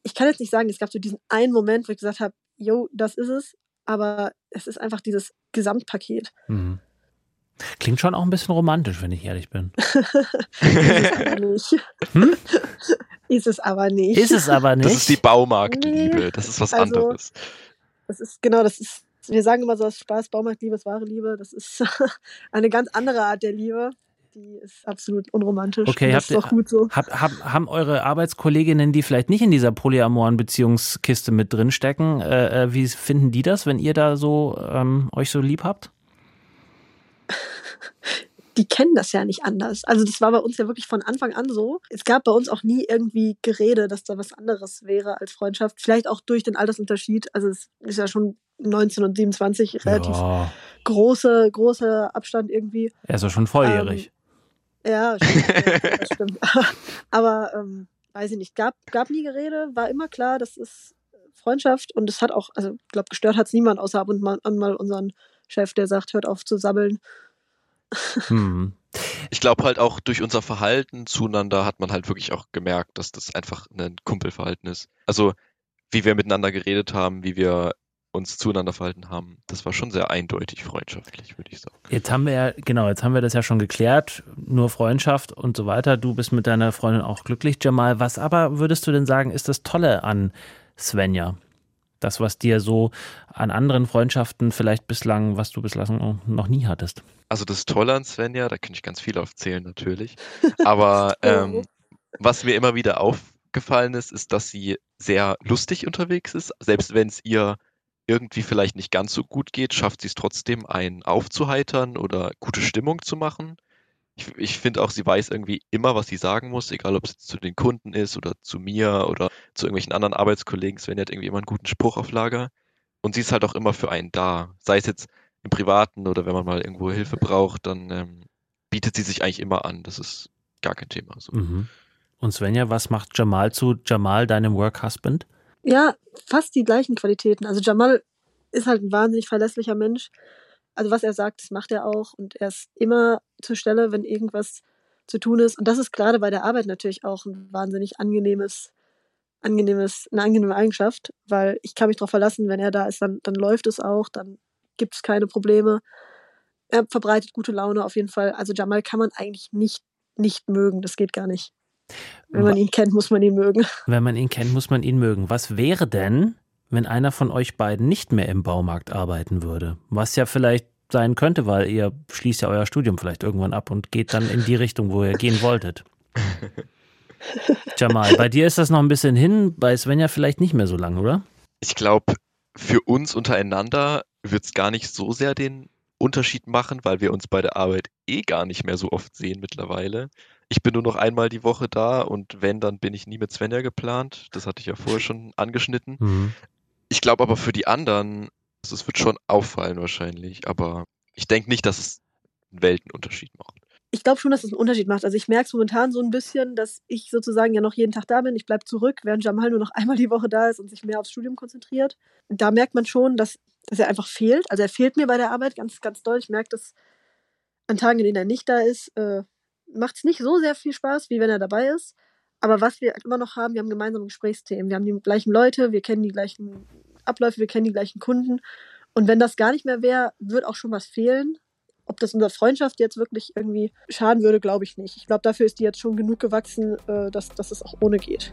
Ich 0.03 0.13
kann 0.13 0.27
jetzt 0.27 0.39
nicht 0.39 0.51
sagen, 0.51 0.69
es 0.69 0.79
gab 0.79 0.91
so 0.91 0.99
diesen 0.99 1.19
einen 1.29 1.53
Moment, 1.53 1.87
wo 1.87 1.91
ich 1.91 1.99
gesagt 1.99 2.19
habe, 2.19 2.33
yo, 2.57 2.87
das 2.93 3.15
ist 3.15 3.29
es, 3.29 3.55
aber 3.85 4.31
es 4.49 4.67
ist 4.67 4.79
einfach 4.79 5.01
dieses 5.01 5.33
Gesamtpaket. 5.51 6.31
Mhm. 6.47 6.79
Klingt 7.79 7.99
schon 7.99 8.15
auch 8.15 8.23
ein 8.23 8.29
bisschen 8.29 8.53
romantisch, 8.53 9.01
wenn 9.01 9.11
ich 9.11 9.23
ehrlich 9.23 9.49
bin. 9.49 9.71
ist 10.61 10.67
es 10.67 11.11
aber 11.21 11.39
nicht. 11.39 11.75
Hm? 12.13 12.35
Ist 13.27 13.47
es 13.47 13.59
aber 13.59 13.89
nicht. 13.89 14.17
Ist 14.17 14.31
es 14.31 14.49
aber 14.49 14.75
nicht. 14.75 14.85
Das 14.85 14.93
ist 14.93 15.09
die 15.09 15.15
Baumarktliebe. 15.15 16.15
Nee. 16.15 16.31
Das 16.31 16.47
ist 16.47 16.59
was 16.59 16.73
also, 16.73 16.83
anderes. 16.83 17.31
Das 18.07 18.19
ist 18.19 18.41
genau, 18.41 18.63
das 18.63 18.79
ist. 18.79 19.03
Wir 19.27 19.41
sagen 19.41 19.63
immer 19.63 19.75
so 19.75 19.85
aus 19.85 19.97
Spaß, 19.97 20.29
Baumarktliebe 20.29 20.75
ist 20.75 20.85
wahre 20.85 21.05
Liebe. 21.05 21.35
Das 21.37 21.51
ist 21.51 21.83
eine 22.51 22.69
ganz 22.69 22.89
andere 22.93 23.21
Art 23.23 23.41
der 23.41 23.53
Liebe. 23.53 23.89
Die 24.35 24.59
ist 24.61 24.85
absolut 24.85 25.33
unromantisch. 25.33 25.87
Okay, 25.87 26.11
das 26.11 26.29
ist 26.29 26.35
doch 26.35 26.49
gut 26.49 26.67
so. 26.67 26.89
Hab, 26.91 27.09
hab, 27.09 27.31
haben 27.45 27.69
eure 27.69 28.03
Arbeitskolleginnen, 28.03 28.91
die 28.91 29.01
vielleicht 29.01 29.29
nicht 29.29 29.41
in 29.41 29.49
dieser 29.49 29.71
polyamoren 29.71 30.35
Beziehungskiste 30.35 31.31
mit 31.31 31.53
drinstecken, 31.53 32.19
äh, 32.19 32.63
äh, 32.63 32.73
wie 32.73 32.85
finden 32.89 33.31
die 33.31 33.43
das, 33.43 33.65
wenn 33.65 33.79
ihr 33.79 33.93
da 33.93 34.17
so 34.17 34.61
ähm, 34.69 35.09
euch 35.15 35.31
so 35.31 35.39
lieb 35.39 35.63
habt? 35.63 35.89
die 38.57 38.65
kennen 38.65 38.95
das 38.95 39.11
ja 39.11 39.25
nicht 39.25 39.43
anders. 39.43 39.83
Also 39.83 40.05
das 40.05 40.21
war 40.21 40.31
bei 40.31 40.39
uns 40.39 40.57
ja 40.57 40.67
wirklich 40.67 40.87
von 40.87 41.01
Anfang 41.01 41.33
an 41.33 41.49
so. 41.49 41.81
Es 41.89 42.05
gab 42.05 42.23
bei 42.23 42.31
uns 42.31 42.47
auch 42.47 42.63
nie 42.63 42.85
irgendwie 42.87 43.37
Gerede, 43.41 43.87
dass 43.87 44.03
da 44.03 44.17
was 44.17 44.31
anderes 44.33 44.83
wäre 44.83 45.19
als 45.19 45.31
Freundschaft. 45.31 45.81
Vielleicht 45.81 46.07
auch 46.07 46.21
durch 46.21 46.43
den 46.43 46.55
Altersunterschied. 46.55 47.33
Also 47.33 47.49
es 47.49 47.69
ist 47.79 47.97
ja 47.97 48.07
schon 48.07 48.37
19 48.59 49.03
und 49.03 49.17
27 49.17 49.85
relativ 49.85 50.15
ja. 50.15 50.51
große, 50.85 51.49
großer 51.51 52.15
Abstand 52.15 52.49
irgendwie. 52.49 52.93
Er 53.03 53.15
ist 53.15 53.23
ja 53.23 53.29
schon 53.29 53.47
volljährig. 53.47 54.11
Ähm, 54.83 54.91
ja, 54.91 55.17
stimmt, 55.21 55.99
das 55.99 56.09
stimmt. 56.13 56.39
Aber 57.11 57.51
ähm, 57.55 57.87
weiß 58.13 58.31
ich 58.31 58.37
nicht, 58.37 58.55
gab, 58.55 58.75
gab 58.91 59.09
nie 59.09 59.23
Gerede, 59.23 59.69
war 59.73 59.89
immer 59.89 60.07
klar, 60.07 60.39
das 60.39 60.57
ist 60.57 60.95
Freundschaft 61.33 61.93
und 61.95 62.09
es 62.09 62.21
hat 62.21 62.31
auch, 62.31 62.49
also 62.55 62.73
ich 62.73 62.87
glaube, 62.89 63.09
gestört 63.09 63.35
hat 63.35 63.47
es 63.47 63.53
niemand, 63.53 63.79
außer 63.79 63.99
ab 63.99 64.07
und 64.07 64.25
an 64.25 64.57
mal 64.57 64.75
unseren 64.75 65.11
Chef, 65.47 65.73
der 65.73 65.87
sagt, 65.87 66.13
hört 66.13 66.27
auf 66.27 66.45
zu 66.45 66.57
sabbeln. 66.57 66.99
Hm. 68.27 68.73
Ich 69.29 69.39
glaube 69.41 69.63
halt 69.63 69.79
auch 69.79 69.99
durch 69.99 70.21
unser 70.21 70.41
Verhalten 70.41 71.05
zueinander 71.05 71.65
hat 71.65 71.79
man 71.79 71.91
halt 71.91 72.07
wirklich 72.07 72.31
auch 72.31 72.45
gemerkt, 72.51 72.97
dass 72.97 73.11
das 73.11 73.35
einfach 73.35 73.67
ein 73.77 73.97
Kumpelverhalten 74.03 74.69
ist. 74.69 74.87
Also 75.05 75.33
wie 75.91 76.05
wir 76.05 76.15
miteinander 76.15 76.51
geredet 76.51 76.93
haben, 76.93 77.23
wie 77.23 77.35
wir 77.35 77.73
uns 78.15 78.37
zueinander 78.37 78.73
verhalten 78.73 79.09
haben, 79.09 79.37
das 79.47 79.65
war 79.65 79.73
schon 79.73 79.91
sehr 79.91 80.09
eindeutig 80.09 80.63
freundschaftlich, 80.63 81.37
würde 81.37 81.51
ich 81.51 81.59
sagen. 81.59 81.75
Jetzt 81.89 82.09
haben 82.09 82.25
wir 82.25 82.33
ja, 82.33 82.51
genau, 82.51 82.87
jetzt 82.87 83.03
haben 83.03 83.13
wir 83.13 83.21
das 83.21 83.33
ja 83.33 83.43
schon 83.43 83.59
geklärt, 83.59 84.23
nur 84.35 84.69
Freundschaft 84.69 85.33
und 85.33 85.57
so 85.57 85.65
weiter. 85.65 85.97
Du 85.97 86.15
bist 86.15 86.31
mit 86.31 86.47
deiner 86.47 86.71
Freundin 86.71 87.01
auch 87.01 87.23
glücklich, 87.23 87.57
Jamal. 87.61 87.99
Was 87.99 88.17
aber 88.17 88.57
würdest 88.57 88.87
du 88.87 88.91
denn 88.91 89.05
sagen, 89.05 89.31
ist 89.31 89.49
das 89.49 89.63
Tolle 89.63 90.03
an 90.03 90.31
Svenja? 90.77 91.35
Das, 92.05 92.19
was 92.19 92.37
dir 92.37 92.59
so 92.59 92.91
an 93.25 93.49
anderen 93.49 93.87
Freundschaften 93.87 94.51
vielleicht 94.51 94.85
bislang, 94.85 95.37
was 95.37 95.49
du 95.49 95.63
bislang 95.63 96.21
noch 96.27 96.47
nie 96.47 96.67
hattest. 96.67 97.03
Also 97.29 97.45
das 97.45 97.65
Tolle 97.65 97.95
an 97.95 98.03
Svenja, 98.03 98.47
da 98.47 98.59
könnte 98.59 98.73
ich 98.73 98.83
ganz 98.83 99.01
viel 99.01 99.17
aufzählen 99.17 99.63
natürlich. 99.63 100.15
Aber 100.63 101.15
ähm, 101.23 101.63
was 102.19 102.43
mir 102.43 102.53
immer 102.53 102.75
wieder 102.75 103.01
aufgefallen 103.01 103.95
ist, 103.95 104.11
ist, 104.11 104.33
dass 104.33 104.51
sie 104.51 104.77
sehr 104.99 105.35
lustig 105.43 105.87
unterwegs 105.87 106.35
ist. 106.35 106.53
Selbst 106.59 106.93
wenn 106.93 107.07
es 107.07 107.21
ihr 107.23 107.55
irgendwie 108.05 108.43
vielleicht 108.43 108.75
nicht 108.75 108.91
ganz 108.91 109.11
so 109.11 109.23
gut 109.23 109.51
geht, 109.51 109.73
schafft 109.73 110.01
sie 110.01 110.07
es 110.07 110.13
trotzdem, 110.13 110.67
einen 110.67 111.01
aufzuheitern 111.01 111.97
oder 111.97 112.33
gute 112.39 112.61
Stimmung 112.61 113.01
zu 113.01 113.15
machen 113.15 113.57
ich, 114.15 114.35
ich 114.37 114.57
finde 114.59 114.81
auch, 114.81 114.89
sie 114.89 115.05
weiß 115.05 115.29
irgendwie 115.29 115.61
immer, 115.71 115.95
was 115.95 116.07
sie 116.07 116.17
sagen 116.17 116.49
muss, 116.49 116.71
egal 116.71 116.95
ob 116.95 117.05
es 117.05 117.17
zu 117.17 117.37
den 117.37 117.55
Kunden 117.55 117.93
ist 117.93 118.15
oder 118.17 118.33
zu 118.41 118.59
mir 118.59 119.07
oder 119.09 119.29
zu 119.53 119.65
irgendwelchen 119.65 119.93
anderen 119.93 120.13
Arbeitskollegen. 120.13 120.79
Sven 120.79 120.99
hat 120.99 121.09
irgendwie 121.09 121.27
immer 121.27 121.37
einen 121.37 121.45
guten 121.45 121.65
Spruch 121.65 121.97
auf 121.97 122.11
Lager. 122.11 122.49
Und 123.01 123.15
sie 123.15 123.21
ist 123.21 123.31
halt 123.31 123.43
auch 123.43 123.55
immer 123.55 123.73
für 123.73 123.91
einen 123.91 124.11
da. 124.11 124.55
Sei 124.59 124.77
es 124.77 124.85
jetzt 124.85 125.07
im 125.43 125.49
Privaten 125.49 126.07
oder 126.07 126.25
wenn 126.25 126.33
man 126.33 126.45
mal 126.45 126.61
irgendwo 126.61 126.91
Hilfe 126.91 127.17
braucht, 127.17 127.67
dann 127.67 127.91
ähm, 127.91 128.21
bietet 128.69 128.95
sie 128.95 129.03
sich 129.03 129.21
eigentlich 129.21 129.41
immer 129.41 129.65
an. 129.65 129.83
Das 129.83 129.99
ist 129.99 130.29
gar 130.61 130.75
kein 130.75 130.89
Thema. 130.89 131.15
So. 131.19 131.33
Mhm. 131.33 131.67
Und 132.19 132.31
Svenja, 132.31 132.69
was 132.69 132.89
macht 132.89 133.17
Jamal 133.17 133.51
zu 133.51 133.75
Jamal, 133.85 134.25
deinem 134.25 134.55
Work 134.55 134.81
Husband? 134.81 135.27
Ja, 135.61 135.95
fast 136.25 136.55
die 136.55 136.63
gleichen 136.63 136.95
Qualitäten. 136.95 137.45
Also 137.45 137.59
Jamal 137.61 138.03
ist 138.51 138.65
halt 138.65 138.81
ein 138.81 138.91
wahnsinnig 138.91 139.27
verlässlicher 139.27 139.75
Mensch 139.75 140.09
also 140.75 140.91
was 140.91 141.03
er 141.03 141.13
sagt, 141.13 141.41
das 141.41 141.51
macht 141.51 141.71
er 141.71 141.85
auch 141.85 142.13
und 142.13 142.35
er 142.35 142.49
ist 142.49 142.69
immer 142.75 143.21
zur 143.41 143.55
Stelle, 143.55 143.91
wenn 143.91 144.03
irgendwas 144.03 144.61
zu 145.07 145.19
tun 145.19 145.39
ist. 145.39 145.57
Und 145.57 145.67
das 145.67 145.77
ist 145.77 145.91
gerade 145.91 146.19
bei 146.19 146.29
der 146.29 146.43
Arbeit 146.43 146.65
natürlich 146.65 147.03
auch 147.03 147.25
ein 147.25 147.47
wahnsinnig 147.51 147.99
angenehmes, 147.99 148.71
angenehmes, 149.41 150.07
eine 150.11 150.23
angenehme 150.23 150.55
Eigenschaft, 150.55 151.13
weil 151.27 151.59
ich 151.61 151.75
kann 151.75 151.87
mich 151.87 151.97
darauf 151.97 152.09
verlassen, 152.09 152.47
wenn 152.47 152.59
er 152.59 152.71
da 152.71 152.85
ist, 152.85 153.01
dann, 153.01 153.19
dann 153.23 153.35
läuft 153.35 153.67
es 153.67 153.79
auch, 153.79 154.09
dann 154.09 154.37
gibt 154.77 154.95
es 154.95 155.01
keine 155.01 155.27
Probleme. 155.27 155.79
Er 156.69 156.85
verbreitet 156.89 157.33
gute 157.33 157.51
Laune 157.51 157.85
auf 157.85 157.95
jeden 157.95 158.09
Fall. 158.09 158.31
Also 158.31 158.53
Jamal 158.53 158.81
kann 158.81 158.99
man 158.99 159.09
eigentlich 159.15 159.49
nicht, 159.51 159.83
nicht 160.17 160.49
mögen, 160.49 160.81
das 160.81 160.95
geht 160.95 161.13
gar 161.13 161.27
nicht. 161.27 161.53
Wenn 162.29 162.43
man 162.43 162.57
ihn 162.57 162.71
kennt, 162.71 162.93
muss 162.93 163.11
man 163.11 163.21
ihn 163.21 163.35
mögen. 163.35 163.63
Wenn 163.85 164.01
man 164.01 164.15
ihn 164.15 164.29
kennt, 164.29 164.51
muss 164.51 164.71
man 164.71 164.81
ihn 164.81 164.97
mögen. 164.97 165.29
Was 165.29 165.55
wäre 165.55 165.85
denn, 165.85 166.35
wenn 166.71 166.87
einer 166.87 167.11
von 167.11 167.29
euch 167.29 167.57
beiden 167.57 167.87
nicht 167.87 168.11
mehr 168.11 168.27
im 168.27 168.41
Baumarkt 168.41 168.91
arbeiten 168.91 169.43
würde? 169.43 169.77
Was 169.89 170.15
ja 170.15 170.25
vielleicht 170.25 170.65
sein 170.91 171.15
könnte, 171.15 171.45
weil 171.45 171.69
ihr 171.69 171.91
schließt 172.11 172.41
ja 172.41 172.49
euer 172.49 172.65
Studium 172.65 172.97
vielleicht 172.97 173.23
irgendwann 173.23 173.53
ab 173.53 173.71
und 173.71 173.91
geht 173.91 174.13
dann 174.13 174.29
in 174.29 174.45
die 174.45 174.55
Richtung, 174.55 174.91
wo 174.91 175.03
ihr 175.03 175.13
gehen 175.13 175.41
wolltet. 175.41 175.83
Jamal, 177.77 178.15
bei 178.15 178.29
dir 178.29 178.47
ist 178.47 178.57
das 178.57 178.69
noch 178.69 178.79
ein 178.79 178.87
bisschen 178.87 179.15
hin, 179.15 179.55
bei 179.57 179.75
Svenja 179.75 180.07
vielleicht 180.07 180.39
nicht 180.39 180.53
mehr 180.53 180.67
so 180.67 180.77
lang, 180.77 180.97
oder? 180.97 181.23
Ich 181.59 181.75
glaube, 181.75 182.13
für 182.55 182.79
uns 182.81 183.15
untereinander 183.15 184.03
wird 184.23 184.45
es 184.45 184.53
gar 184.53 184.71
nicht 184.71 184.93
so 184.93 185.11
sehr 185.11 185.35
den 185.35 185.69
Unterschied 185.97 186.47
machen, 186.47 186.81
weil 186.83 187.01
wir 187.01 187.11
uns 187.13 187.27
bei 187.27 187.41
der 187.41 187.57
Arbeit 187.57 187.87
eh 188.07 188.21
gar 188.21 188.45
nicht 188.45 188.65
mehr 188.65 188.77
so 188.77 188.91
oft 188.91 189.15
sehen 189.15 189.39
mittlerweile. 189.39 190.09
Ich 190.49 190.61
bin 190.61 190.73
nur 190.73 190.83
noch 190.83 190.95
einmal 190.95 191.29
die 191.29 191.43
Woche 191.43 191.67
da 191.67 192.01
und 192.01 192.41
wenn, 192.41 192.59
dann 192.59 192.79
bin 192.79 192.93
ich 192.93 193.07
nie 193.07 193.17
mit 193.17 193.31
Svenja 193.31 193.61
geplant. 193.61 194.27
Das 194.31 194.45
hatte 194.45 194.59
ich 194.61 194.67
ja 194.67 194.75
vorher 194.75 194.99
schon 194.99 195.33
angeschnitten. 195.37 195.97
Mhm. 195.99 196.33
Ich 196.89 197.01
glaube 197.01 197.23
aber 197.23 197.35
für 197.35 197.51
die 197.51 197.65
anderen, 197.65 198.29
also 198.65 198.81
es 198.81 198.87
wird 198.87 198.97
schon 198.97 199.17
auffallen 199.27 199.77
wahrscheinlich, 199.77 200.47
aber 200.47 200.85
ich 201.13 201.27
denke 201.27 201.49
nicht, 201.49 201.65
dass 201.65 201.77
es 201.77 202.01
einen 202.51 202.63
Weltenunterschied 202.63 203.31
macht. 203.37 203.59
Ich 203.91 204.03
glaube 204.03 204.19
schon, 204.19 204.31
dass 204.31 204.43
es 204.43 204.51
einen 204.51 204.59
Unterschied 204.59 204.87
macht. 204.87 205.05
Also 205.05 205.15
ich 205.15 205.27
merke 205.27 205.45
es 205.45 205.53
momentan 205.53 205.91
so 205.91 206.01
ein 206.01 206.09
bisschen, 206.09 206.55
dass 206.55 206.81
ich 206.87 207.09
sozusagen 207.11 207.53
ja 207.53 207.61
noch 207.61 207.75
jeden 207.75 207.91
Tag 207.91 208.07
da 208.07 208.21
bin. 208.21 208.35
Ich 208.35 208.45
bleibe 208.45 208.65
zurück, 208.65 209.01
während 209.03 209.23
Jamal 209.23 209.51
nur 209.51 209.59
noch 209.59 209.69
einmal 209.73 209.97
die 209.97 210.09
Woche 210.09 210.27
da 210.27 210.49
ist 210.49 210.59
und 210.59 210.69
sich 210.69 210.83
mehr 210.83 210.99
aufs 210.99 211.11
Studium 211.11 211.35
konzentriert. 211.35 211.95
Da 212.27 212.51
merkt 212.51 212.73
man 212.73 212.85
schon, 212.85 213.17
dass, 213.17 213.37
dass 213.67 213.79
er 213.79 213.87
einfach 213.87 214.07
fehlt. 214.07 214.49
Also 214.49 214.63
er 214.63 214.69
fehlt 214.69 214.97
mir 214.97 215.07
bei 215.07 215.17
der 215.17 215.31
Arbeit 215.31 215.55
ganz, 215.55 215.79
ganz 215.79 216.01
doll. 216.01 216.17
Ich 216.17 216.29
merke 216.29 216.49
das 216.49 216.73
an 217.67 217.77
Tagen, 217.77 217.99
in 217.99 218.05
denen 218.05 218.17
er 218.17 218.25
nicht 218.25 218.49
da 218.49 218.59
ist, 218.59 218.91
äh, 218.97 219.23
macht 219.73 219.97
es 219.97 220.03
nicht 220.03 220.19
so 220.19 220.37
sehr 220.39 220.55
viel 220.55 220.73
Spaß, 220.73 221.09
wie 221.09 221.19
wenn 221.19 221.29
er 221.29 221.39
dabei 221.39 221.67
ist. 221.67 221.95
Aber 222.41 222.61
was 222.61 222.81
wir 222.81 222.95
immer 223.05 223.17
noch 223.17 223.35
haben, 223.35 223.53
wir 223.53 223.59
haben 223.59 223.69
gemeinsame 223.69 224.05
Gesprächsthemen. 224.05 224.69
Wir 224.69 224.75
haben 224.75 224.85
die 224.85 224.99
gleichen 225.01 225.31
Leute, 225.31 225.71
wir 225.71 225.81
kennen 225.81 226.03
die 226.03 226.09
gleichen 226.09 226.67
Abläufe, 227.05 227.37
wir 227.37 227.47
kennen 227.47 227.65
die 227.65 227.71
gleichen 227.71 227.99
Kunden. 227.99 228.39
Und 228.93 229.07
wenn 229.07 229.19
das 229.19 229.35
gar 229.35 229.51
nicht 229.51 229.65
mehr 229.65 229.81
wäre, 229.81 230.13
wird 230.19 230.45
auch 230.45 230.55
schon 230.55 230.71
was 230.71 230.85
fehlen. 230.85 231.37
Ob 231.85 231.99
das 231.99 232.13
unserer 232.13 232.29
Freundschaft 232.29 232.79
jetzt 232.79 232.97
wirklich 232.97 233.33
irgendwie 233.35 233.71
schaden 233.89 234.23
würde, 234.23 234.39
glaube 234.39 234.63
ich 234.63 234.77
nicht. 234.77 234.97
Ich 234.97 235.05
glaube, 235.05 235.21
dafür 235.21 235.45
ist 235.45 235.59
die 235.59 235.63
jetzt 235.63 235.79
schon 235.79 235.95
genug 235.95 236.19
gewachsen, 236.19 236.77
äh, 236.87 237.11
dass, 237.11 237.29
dass 237.29 237.51
es 237.51 237.61
auch 237.61 237.75
ohne 237.81 237.97
geht. 237.97 238.31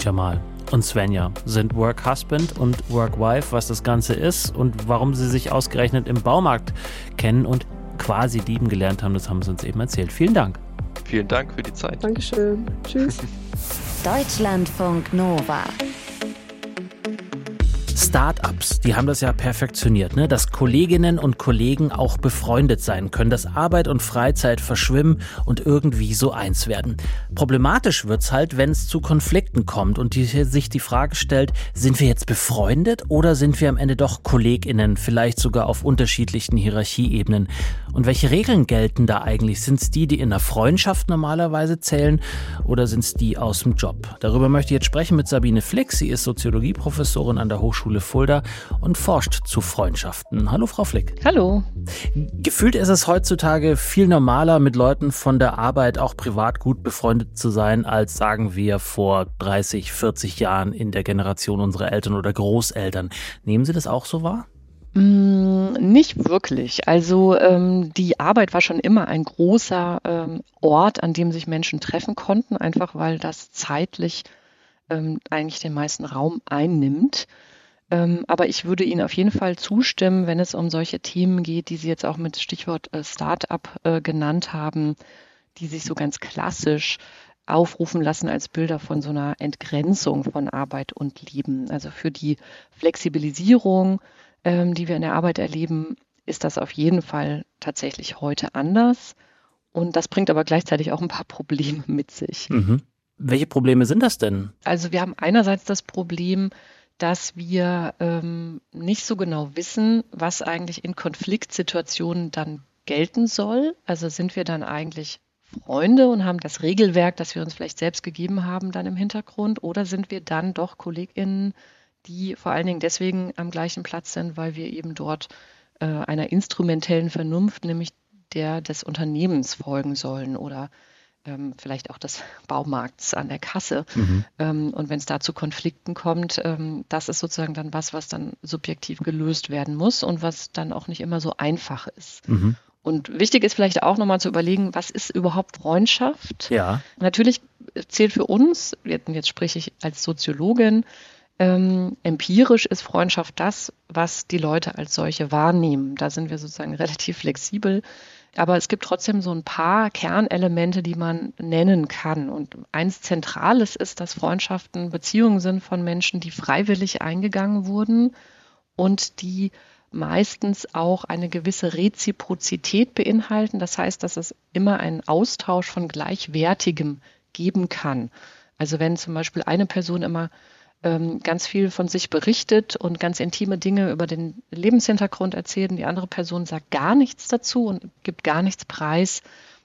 Jamal 0.00 0.40
und 0.70 0.82
Svenja 0.82 1.32
sind 1.44 1.74
Work 1.74 2.08
Husband 2.08 2.58
und 2.58 2.76
Work 2.90 3.18
Wife, 3.18 3.52
was 3.52 3.68
das 3.68 3.82
Ganze 3.82 4.14
ist 4.14 4.54
und 4.54 4.88
warum 4.88 5.14
sie 5.14 5.28
sich 5.28 5.50
ausgerechnet 5.50 6.08
im 6.08 6.22
Baumarkt 6.22 6.72
kennen 7.16 7.46
und 7.46 7.66
quasi 7.98 8.38
lieben 8.38 8.68
gelernt 8.68 9.02
haben, 9.02 9.14
das 9.14 9.28
haben 9.28 9.42
sie 9.42 9.50
uns 9.50 9.64
eben 9.64 9.80
erzählt. 9.80 10.12
Vielen 10.12 10.34
Dank. 10.34 10.58
Vielen 11.04 11.28
Dank 11.28 11.52
für 11.52 11.62
die 11.62 11.72
Zeit. 11.72 12.02
Dankeschön. 12.02 12.66
Tschüss. 12.84 13.18
Deutschlandfunk 14.04 15.12
Nova. 15.12 15.64
Startups, 17.98 18.78
die 18.78 18.94
haben 18.94 19.08
das 19.08 19.22
ja 19.22 19.32
perfektioniert, 19.32 20.14
ne? 20.14 20.28
dass 20.28 20.52
Kolleginnen 20.52 21.18
und 21.18 21.36
Kollegen 21.36 21.90
auch 21.90 22.16
befreundet 22.16 22.80
sein 22.80 23.10
können, 23.10 23.28
dass 23.28 23.44
Arbeit 23.44 23.88
und 23.88 24.00
Freizeit 24.00 24.60
verschwimmen 24.60 25.20
und 25.44 25.66
irgendwie 25.66 26.14
so 26.14 26.30
eins 26.30 26.68
werden. 26.68 26.96
Problematisch 27.34 28.06
wird's 28.06 28.30
halt, 28.30 28.56
wenn 28.56 28.70
es 28.70 28.86
zu 28.86 29.00
Konflikten 29.00 29.66
kommt 29.66 29.98
und 29.98 30.14
die, 30.14 30.24
sich 30.24 30.68
die 30.68 30.78
Frage 30.78 31.16
stellt, 31.16 31.52
sind 31.74 31.98
wir 31.98 32.06
jetzt 32.06 32.26
befreundet 32.26 33.02
oder 33.08 33.34
sind 33.34 33.60
wir 33.60 33.68
am 33.68 33.76
Ende 33.76 33.96
doch 33.96 34.22
Kolleginnen, 34.22 34.96
vielleicht 34.96 35.40
sogar 35.40 35.66
auf 35.66 35.82
unterschiedlichen 35.84 36.56
Hierarchieebenen? 36.56 37.48
Und 37.92 38.06
welche 38.06 38.30
Regeln 38.30 38.68
gelten 38.68 39.06
da 39.06 39.22
eigentlich? 39.22 39.60
Sind 39.60 39.82
es 39.82 39.90
die, 39.90 40.06
die 40.06 40.20
in 40.20 40.30
der 40.30 40.38
Freundschaft 40.38 41.08
normalerweise 41.08 41.80
zählen 41.80 42.20
oder 42.64 42.86
sind 42.86 43.00
es 43.00 43.14
die 43.14 43.36
aus 43.36 43.64
dem 43.64 43.74
Job? 43.74 44.16
Darüber 44.20 44.48
möchte 44.48 44.68
ich 44.68 44.76
jetzt 44.76 44.86
sprechen 44.86 45.16
mit 45.16 45.26
Sabine 45.26 45.62
Flick. 45.62 45.90
Sie 45.92 46.08
ist 46.08 46.22
Soziologieprofessorin 46.22 47.38
an 47.38 47.48
der 47.48 47.60
Hochschule 47.60 47.87
Hochschule 47.88 48.00
Fulda 48.00 48.42
und 48.82 48.98
forscht 48.98 49.46
zu 49.46 49.62
Freundschaften. 49.62 50.52
Hallo, 50.52 50.66
Frau 50.66 50.84
Flick. 50.84 51.14
Hallo. 51.24 51.62
Gefühlt 52.14 52.74
ist 52.74 52.88
es 52.88 53.06
heutzutage 53.06 53.76
viel 53.76 54.06
normaler, 54.08 54.58
mit 54.58 54.76
Leuten 54.76 55.10
von 55.10 55.38
der 55.38 55.58
Arbeit 55.58 55.96
auch 55.96 56.14
privat 56.14 56.58
gut 56.58 56.82
befreundet 56.82 57.38
zu 57.38 57.48
sein, 57.48 57.86
als 57.86 58.16
sagen 58.16 58.54
wir 58.54 58.78
vor 58.78 59.26
30, 59.38 59.92
40 59.92 60.38
Jahren 60.38 60.72
in 60.74 60.90
der 60.90 61.02
Generation 61.02 61.60
unserer 61.60 61.90
Eltern 61.90 62.14
oder 62.14 62.30
Großeltern. 62.30 63.08
Nehmen 63.44 63.64
Sie 63.64 63.72
das 63.72 63.86
auch 63.86 64.04
so 64.04 64.22
wahr? 64.22 64.46
Mm, 64.92 65.72
nicht 65.80 66.28
wirklich. 66.28 66.88
Also 66.88 67.38
ähm, 67.38 67.94
die 67.94 68.20
Arbeit 68.20 68.52
war 68.52 68.60
schon 68.60 68.80
immer 68.80 69.08
ein 69.08 69.24
großer 69.24 70.00
ähm, 70.04 70.42
Ort, 70.60 71.02
an 71.02 71.14
dem 71.14 71.32
sich 71.32 71.46
Menschen 71.46 71.80
treffen 71.80 72.14
konnten, 72.14 72.58
einfach 72.58 72.94
weil 72.94 73.18
das 73.18 73.50
zeitlich 73.50 74.24
ähm, 74.90 75.20
eigentlich 75.30 75.60
den 75.60 75.72
meisten 75.72 76.04
Raum 76.04 76.42
einnimmt. 76.46 77.26
Ähm, 77.90 78.24
aber 78.26 78.48
ich 78.48 78.64
würde 78.64 78.84
Ihnen 78.84 79.00
auf 79.00 79.12
jeden 79.14 79.30
Fall 79.30 79.56
zustimmen, 79.56 80.26
wenn 80.26 80.40
es 80.40 80.54
um 80.54 80.68
solche 80.68 81.00
Themen 81.00 81.42
geht, 81.42 81.70
die 81.70 81.76
Sie 81.76 81.88
jetzt 81.88 82.04
auch 82.04 82.18
mit 82.18 82.38
Stichwort 82.38 82.92
äh, 82.92 83.02
Start-up 83.02 83.80
äh, 83.84 84.00
genannt 84.00 84.52
haben, 84.52 84.94
die 85.56 85.66
sich 85.66 85.84
so 85.84 85.94
ganz 85.94 86.20
klassisch 86.20 86.98
aufrufen 87.46 88.02
lassen 88.02 88.28
als 88.28 88.48
Bilder 88.48 88.78
von 88.78 89.00
so 89.00 89.08
einer 89.10 89.36
Entgrenzung 89.38 90.24
von 90.24 90.48
Arbeit 90.50 90.92
und 90.92 91.32
Leben. 91.32 91.70
Also 91.70 91.90
für 91.90 92.10
die 92.10 92.36
Flexibilisierung, 92.72 94.00
ähm, 94.44 94.74
die 94.74 94.86
wir 94.86 94.96
in 94.96 95.02
der 95.02 95.14
Arbeit 95.14 95.38
erleben, 95.38 95.96
ist 96.26 96.44
das 96.44 96.58
auf 96.58 96.70
jeden 96.72 97.00
Fall 97.00 97.46
tatsächlich 97.58 98.20
heute 98.20 98.54
anders. 98.54 99.16
Und 99.72 99.96
das 99.96 100.08
bringt 100.08 100.28
aber 100.28 100.44
gleichzeitig 100.44 100.92
auch 100.92 101.00
ein 101.00 101.08
paar 101.08 101.24
Probleme 101.24 101.84
mit 101.86 102.10
sich. 102.10 102.50
Mhm. 102.50 102.82
Welche 103.16 103.46
Probleme 103.46 103.86
sind 103.86 104.02
das 104.02 104.18
denn? 104.18 104.50
Also 104.64 104.92
wir 104.92 105.00
haben 105.00 105.14
einerseits 105.16 105.64
das 105.64 105.82
Problem, 105.82 106.50
dass 106.98 107.36
wir 107.36 107.94
ähm, 108.00 108.60
nicht 108.72 109.04
so 109.04 109.16
genau 109.16 109.50
wissen, 109.54 110.04
was 110.10 110.42
eigentlich 110.42 110.84
in 110.84 110.96
Konfliktsituationen 110.96 112.30
dann 112.30 112.62
gelten 112.86 113.26
soll. 113.26 113.76
Also 113.86 114.08
sind 114.08 114.34
wir 114.36 114.44
dann 114.44 114.62
eigentlich 114.62 115.20
Freunde 115.64 116.08
und 116.08 116.24
haben 116.24 116.40
das 116.40 116.62
Regelwerk, 116.62 117.16
das 117.16 117.34
wir 117.34 117.42
uns 117.42 117.54
vielleicht 117.54 117.78
selbst 117.78 118.02
gegeben 118.02 118.44
haben, 118.44 118.72
dann 118.72 118.86
im 118.86 118.96
Hintergrund? 118.96 119.62
Oder 119.62 119.86
sind 119.86 120.10
wir 120.10 120.20
dann 120.20 120.54
doch 120.54 120.76
KollegInnen, 120.76 121.54
die 122.06 122.34
vor 122.34 122.52
allen 122.52 122.66
Dingen 122.66 122.80
deswegen 122.80 123.32
am 123.36 123.50
gleichen 123.50 123.82
Platz 123.82 124.12
sind, 124.12 124.36
weil 124.36 124.56
wir 124.56 124.66
eben 124.72 124.94
dort 124.94 125.28
äh, 125.80 125.86
einer 125.86 126.32
instrumentellen 126.32 127.10
Vernunft, 127.10 127.64
nämlich 127.64 127.90
der 128.34 128.60
des 128.60 128.82
Unternehmens 128.82 129.54
folgen 129.54 129.94
sollen 129.94 130.36
oder 130.36 130.70
ähm, 131.24 131.54
vielleicht 131.58 131.90
auch 131.90 131.98
des 131.98 132.22
Baumarkts 132.46 133.14
an 133.14 133.28
der 133.28 133.38
Kasse. 133.38 133.84
Mhm. 133.94 134.24
Ähm, 134.38 134.70
und 134.74 134.88
wenn 134.88 134.98
es 134.98 135.06
da 135.06 135.20
zu 135.20 135.32
Konflikten 135.32 135.94
kommt, 135.94 136.40
ähm, 136.44 136.84
das 136.88 137.08
ist 137.08 137.18
sozusagen 137.18 137.54
dann 137.54 137.72
was, 137.72 137.92
was 137.92 138.08
dann 138.08 138.32
subjektiv 138.42 139.00
gelöst 139.00 139.50
werden 139.50 139.74
muss 139.74 140.02
und 140.02 140.22
was 140.22 140.52
dann 140.52 140.72
auch 140.72 140.88
nicht 140.88 141.00
immer 141.00 141.20
so 141.20 141.34
einfach 141.36 141.86
ist. 141.88 142.28
Mhm. 142.28 142.56
Und 142.82 143.18
wichtig 143.18 143.44
ist 143.44 143.54
vielleicht 143.54 143.82
auch 143.82 143.98
nochmal 143.98 144.20
zu 144.20 144.28
überlegen, 144.28 144.74
was 144.74 144.90
ist 144.90 145.10
überhaupt 145.10 145.58
Freundschaft? 145.58 146.48
Ja. 146.50 146.80
Natürlich 146.98 147.42
zählt 147.88 148.12
für 148.12 148.24
uns, 148.24 148.76
jetzt 148.84 149.28
spreche 149.28 149.58
ich 149.58 149.72
als 149.82 150.02
Soziologin, 150.02 150.84
ähm, 151.38 151.96
empirisch 152.02 152.66
ist 152.66 152.82
Freundschaft 152.82 153.38
das, 153.38 153.72
was 153.88 154.26
die 154.26 154.38
Leute 154.38 154.76
als 154.76 154.94
solche 154.94 155.30
wahrnehmen. 155.30 155.94
Da 155.94 156.10
sind 156.10 156.30
wir 156.30 156.38
sozusagen 156.38 156.74
relativ 156.74 157.18
flexibel. 157.18 157.82
Aber 158.36 158.56
es 158.56 158.68
gibt 158.68 158.84
trotzdem 158.84 159.20
so 159.20 159.32
ein 159.32 159.42
paar 159.42 159.90
Kernelemente, 159.90 160.82
die 160.82 160.94
man 160.94 161.32
nennen 161.38 161.88
kann. 161.88 162.30
Und 162.30 162.56
eins 162.72 163.00
Zentrales 163.00 163.74
ist, 163.74 164.00
dass 164.00 164.14
Freundschaften 164.14 164.90
Beziehungen 164.90 165.40
sind 165.40 165.62
von 165.62 165.82
Menschen, 165.82 166.20
die 166.20 166.30
freiwillig 166.30 167.02
eingegangen 167.02 167.66
wurden 167.66 168.14
und 168.76 169.22
die 169.22 169.50
meistens 169.90 170.74
auch 170.74 171.04
eine 171.04 171.28
gewisse 171.28 171.74
Reziprozität 171.74 172.94
beinhalten. 172.94 173.58
Das 173.58 173.78
heißt, 173.78 174.02
dass 174.02 174.16
es 174.16 174.34
immer 174.52 174.78
einen 174.80 175.06
Austausch 175.08 175.66
von 175.66 175.88
Gleichwertigem 175.88 177.00
geben 177.32 177.68
kann. 177.68 178.10
Also 178.58 178.78
wenn 178.78 178.96
zum 178.96 179.14
Beispiel 179.14 179.42
eine 179.44 179.66
Person 179.66 180.02
immer 180.02 180.30
ähm, 180.82 181.20
ganz 181.20 181.46
viel 181.46 181.70
von 181.70 181.88
sich 181.88 182.10
berichtet 182.10 182.76
und 182.76 183.00
ganz 183.00 183.20
intime 183.20 183.58
Dinge 183.58 183.90
über 183.90 184.06
den 184.06 184.42
Lebenshintergrund 184.50 185.34
erzählt 185.34 185.70
und 185.70 185.76
die 185.76 185.84
andere 185.84 186.06
Person 186.06 186.46
sagt 186.46 186.70
gar 186.70 186.94
nichts 186.94 187.28
dazu 187.28 187.66
und 187.66 187.88
gibt 188.04 188.22
gar 188.22 188.42
nichts 188.42 188.64
preis, 188.64 189.22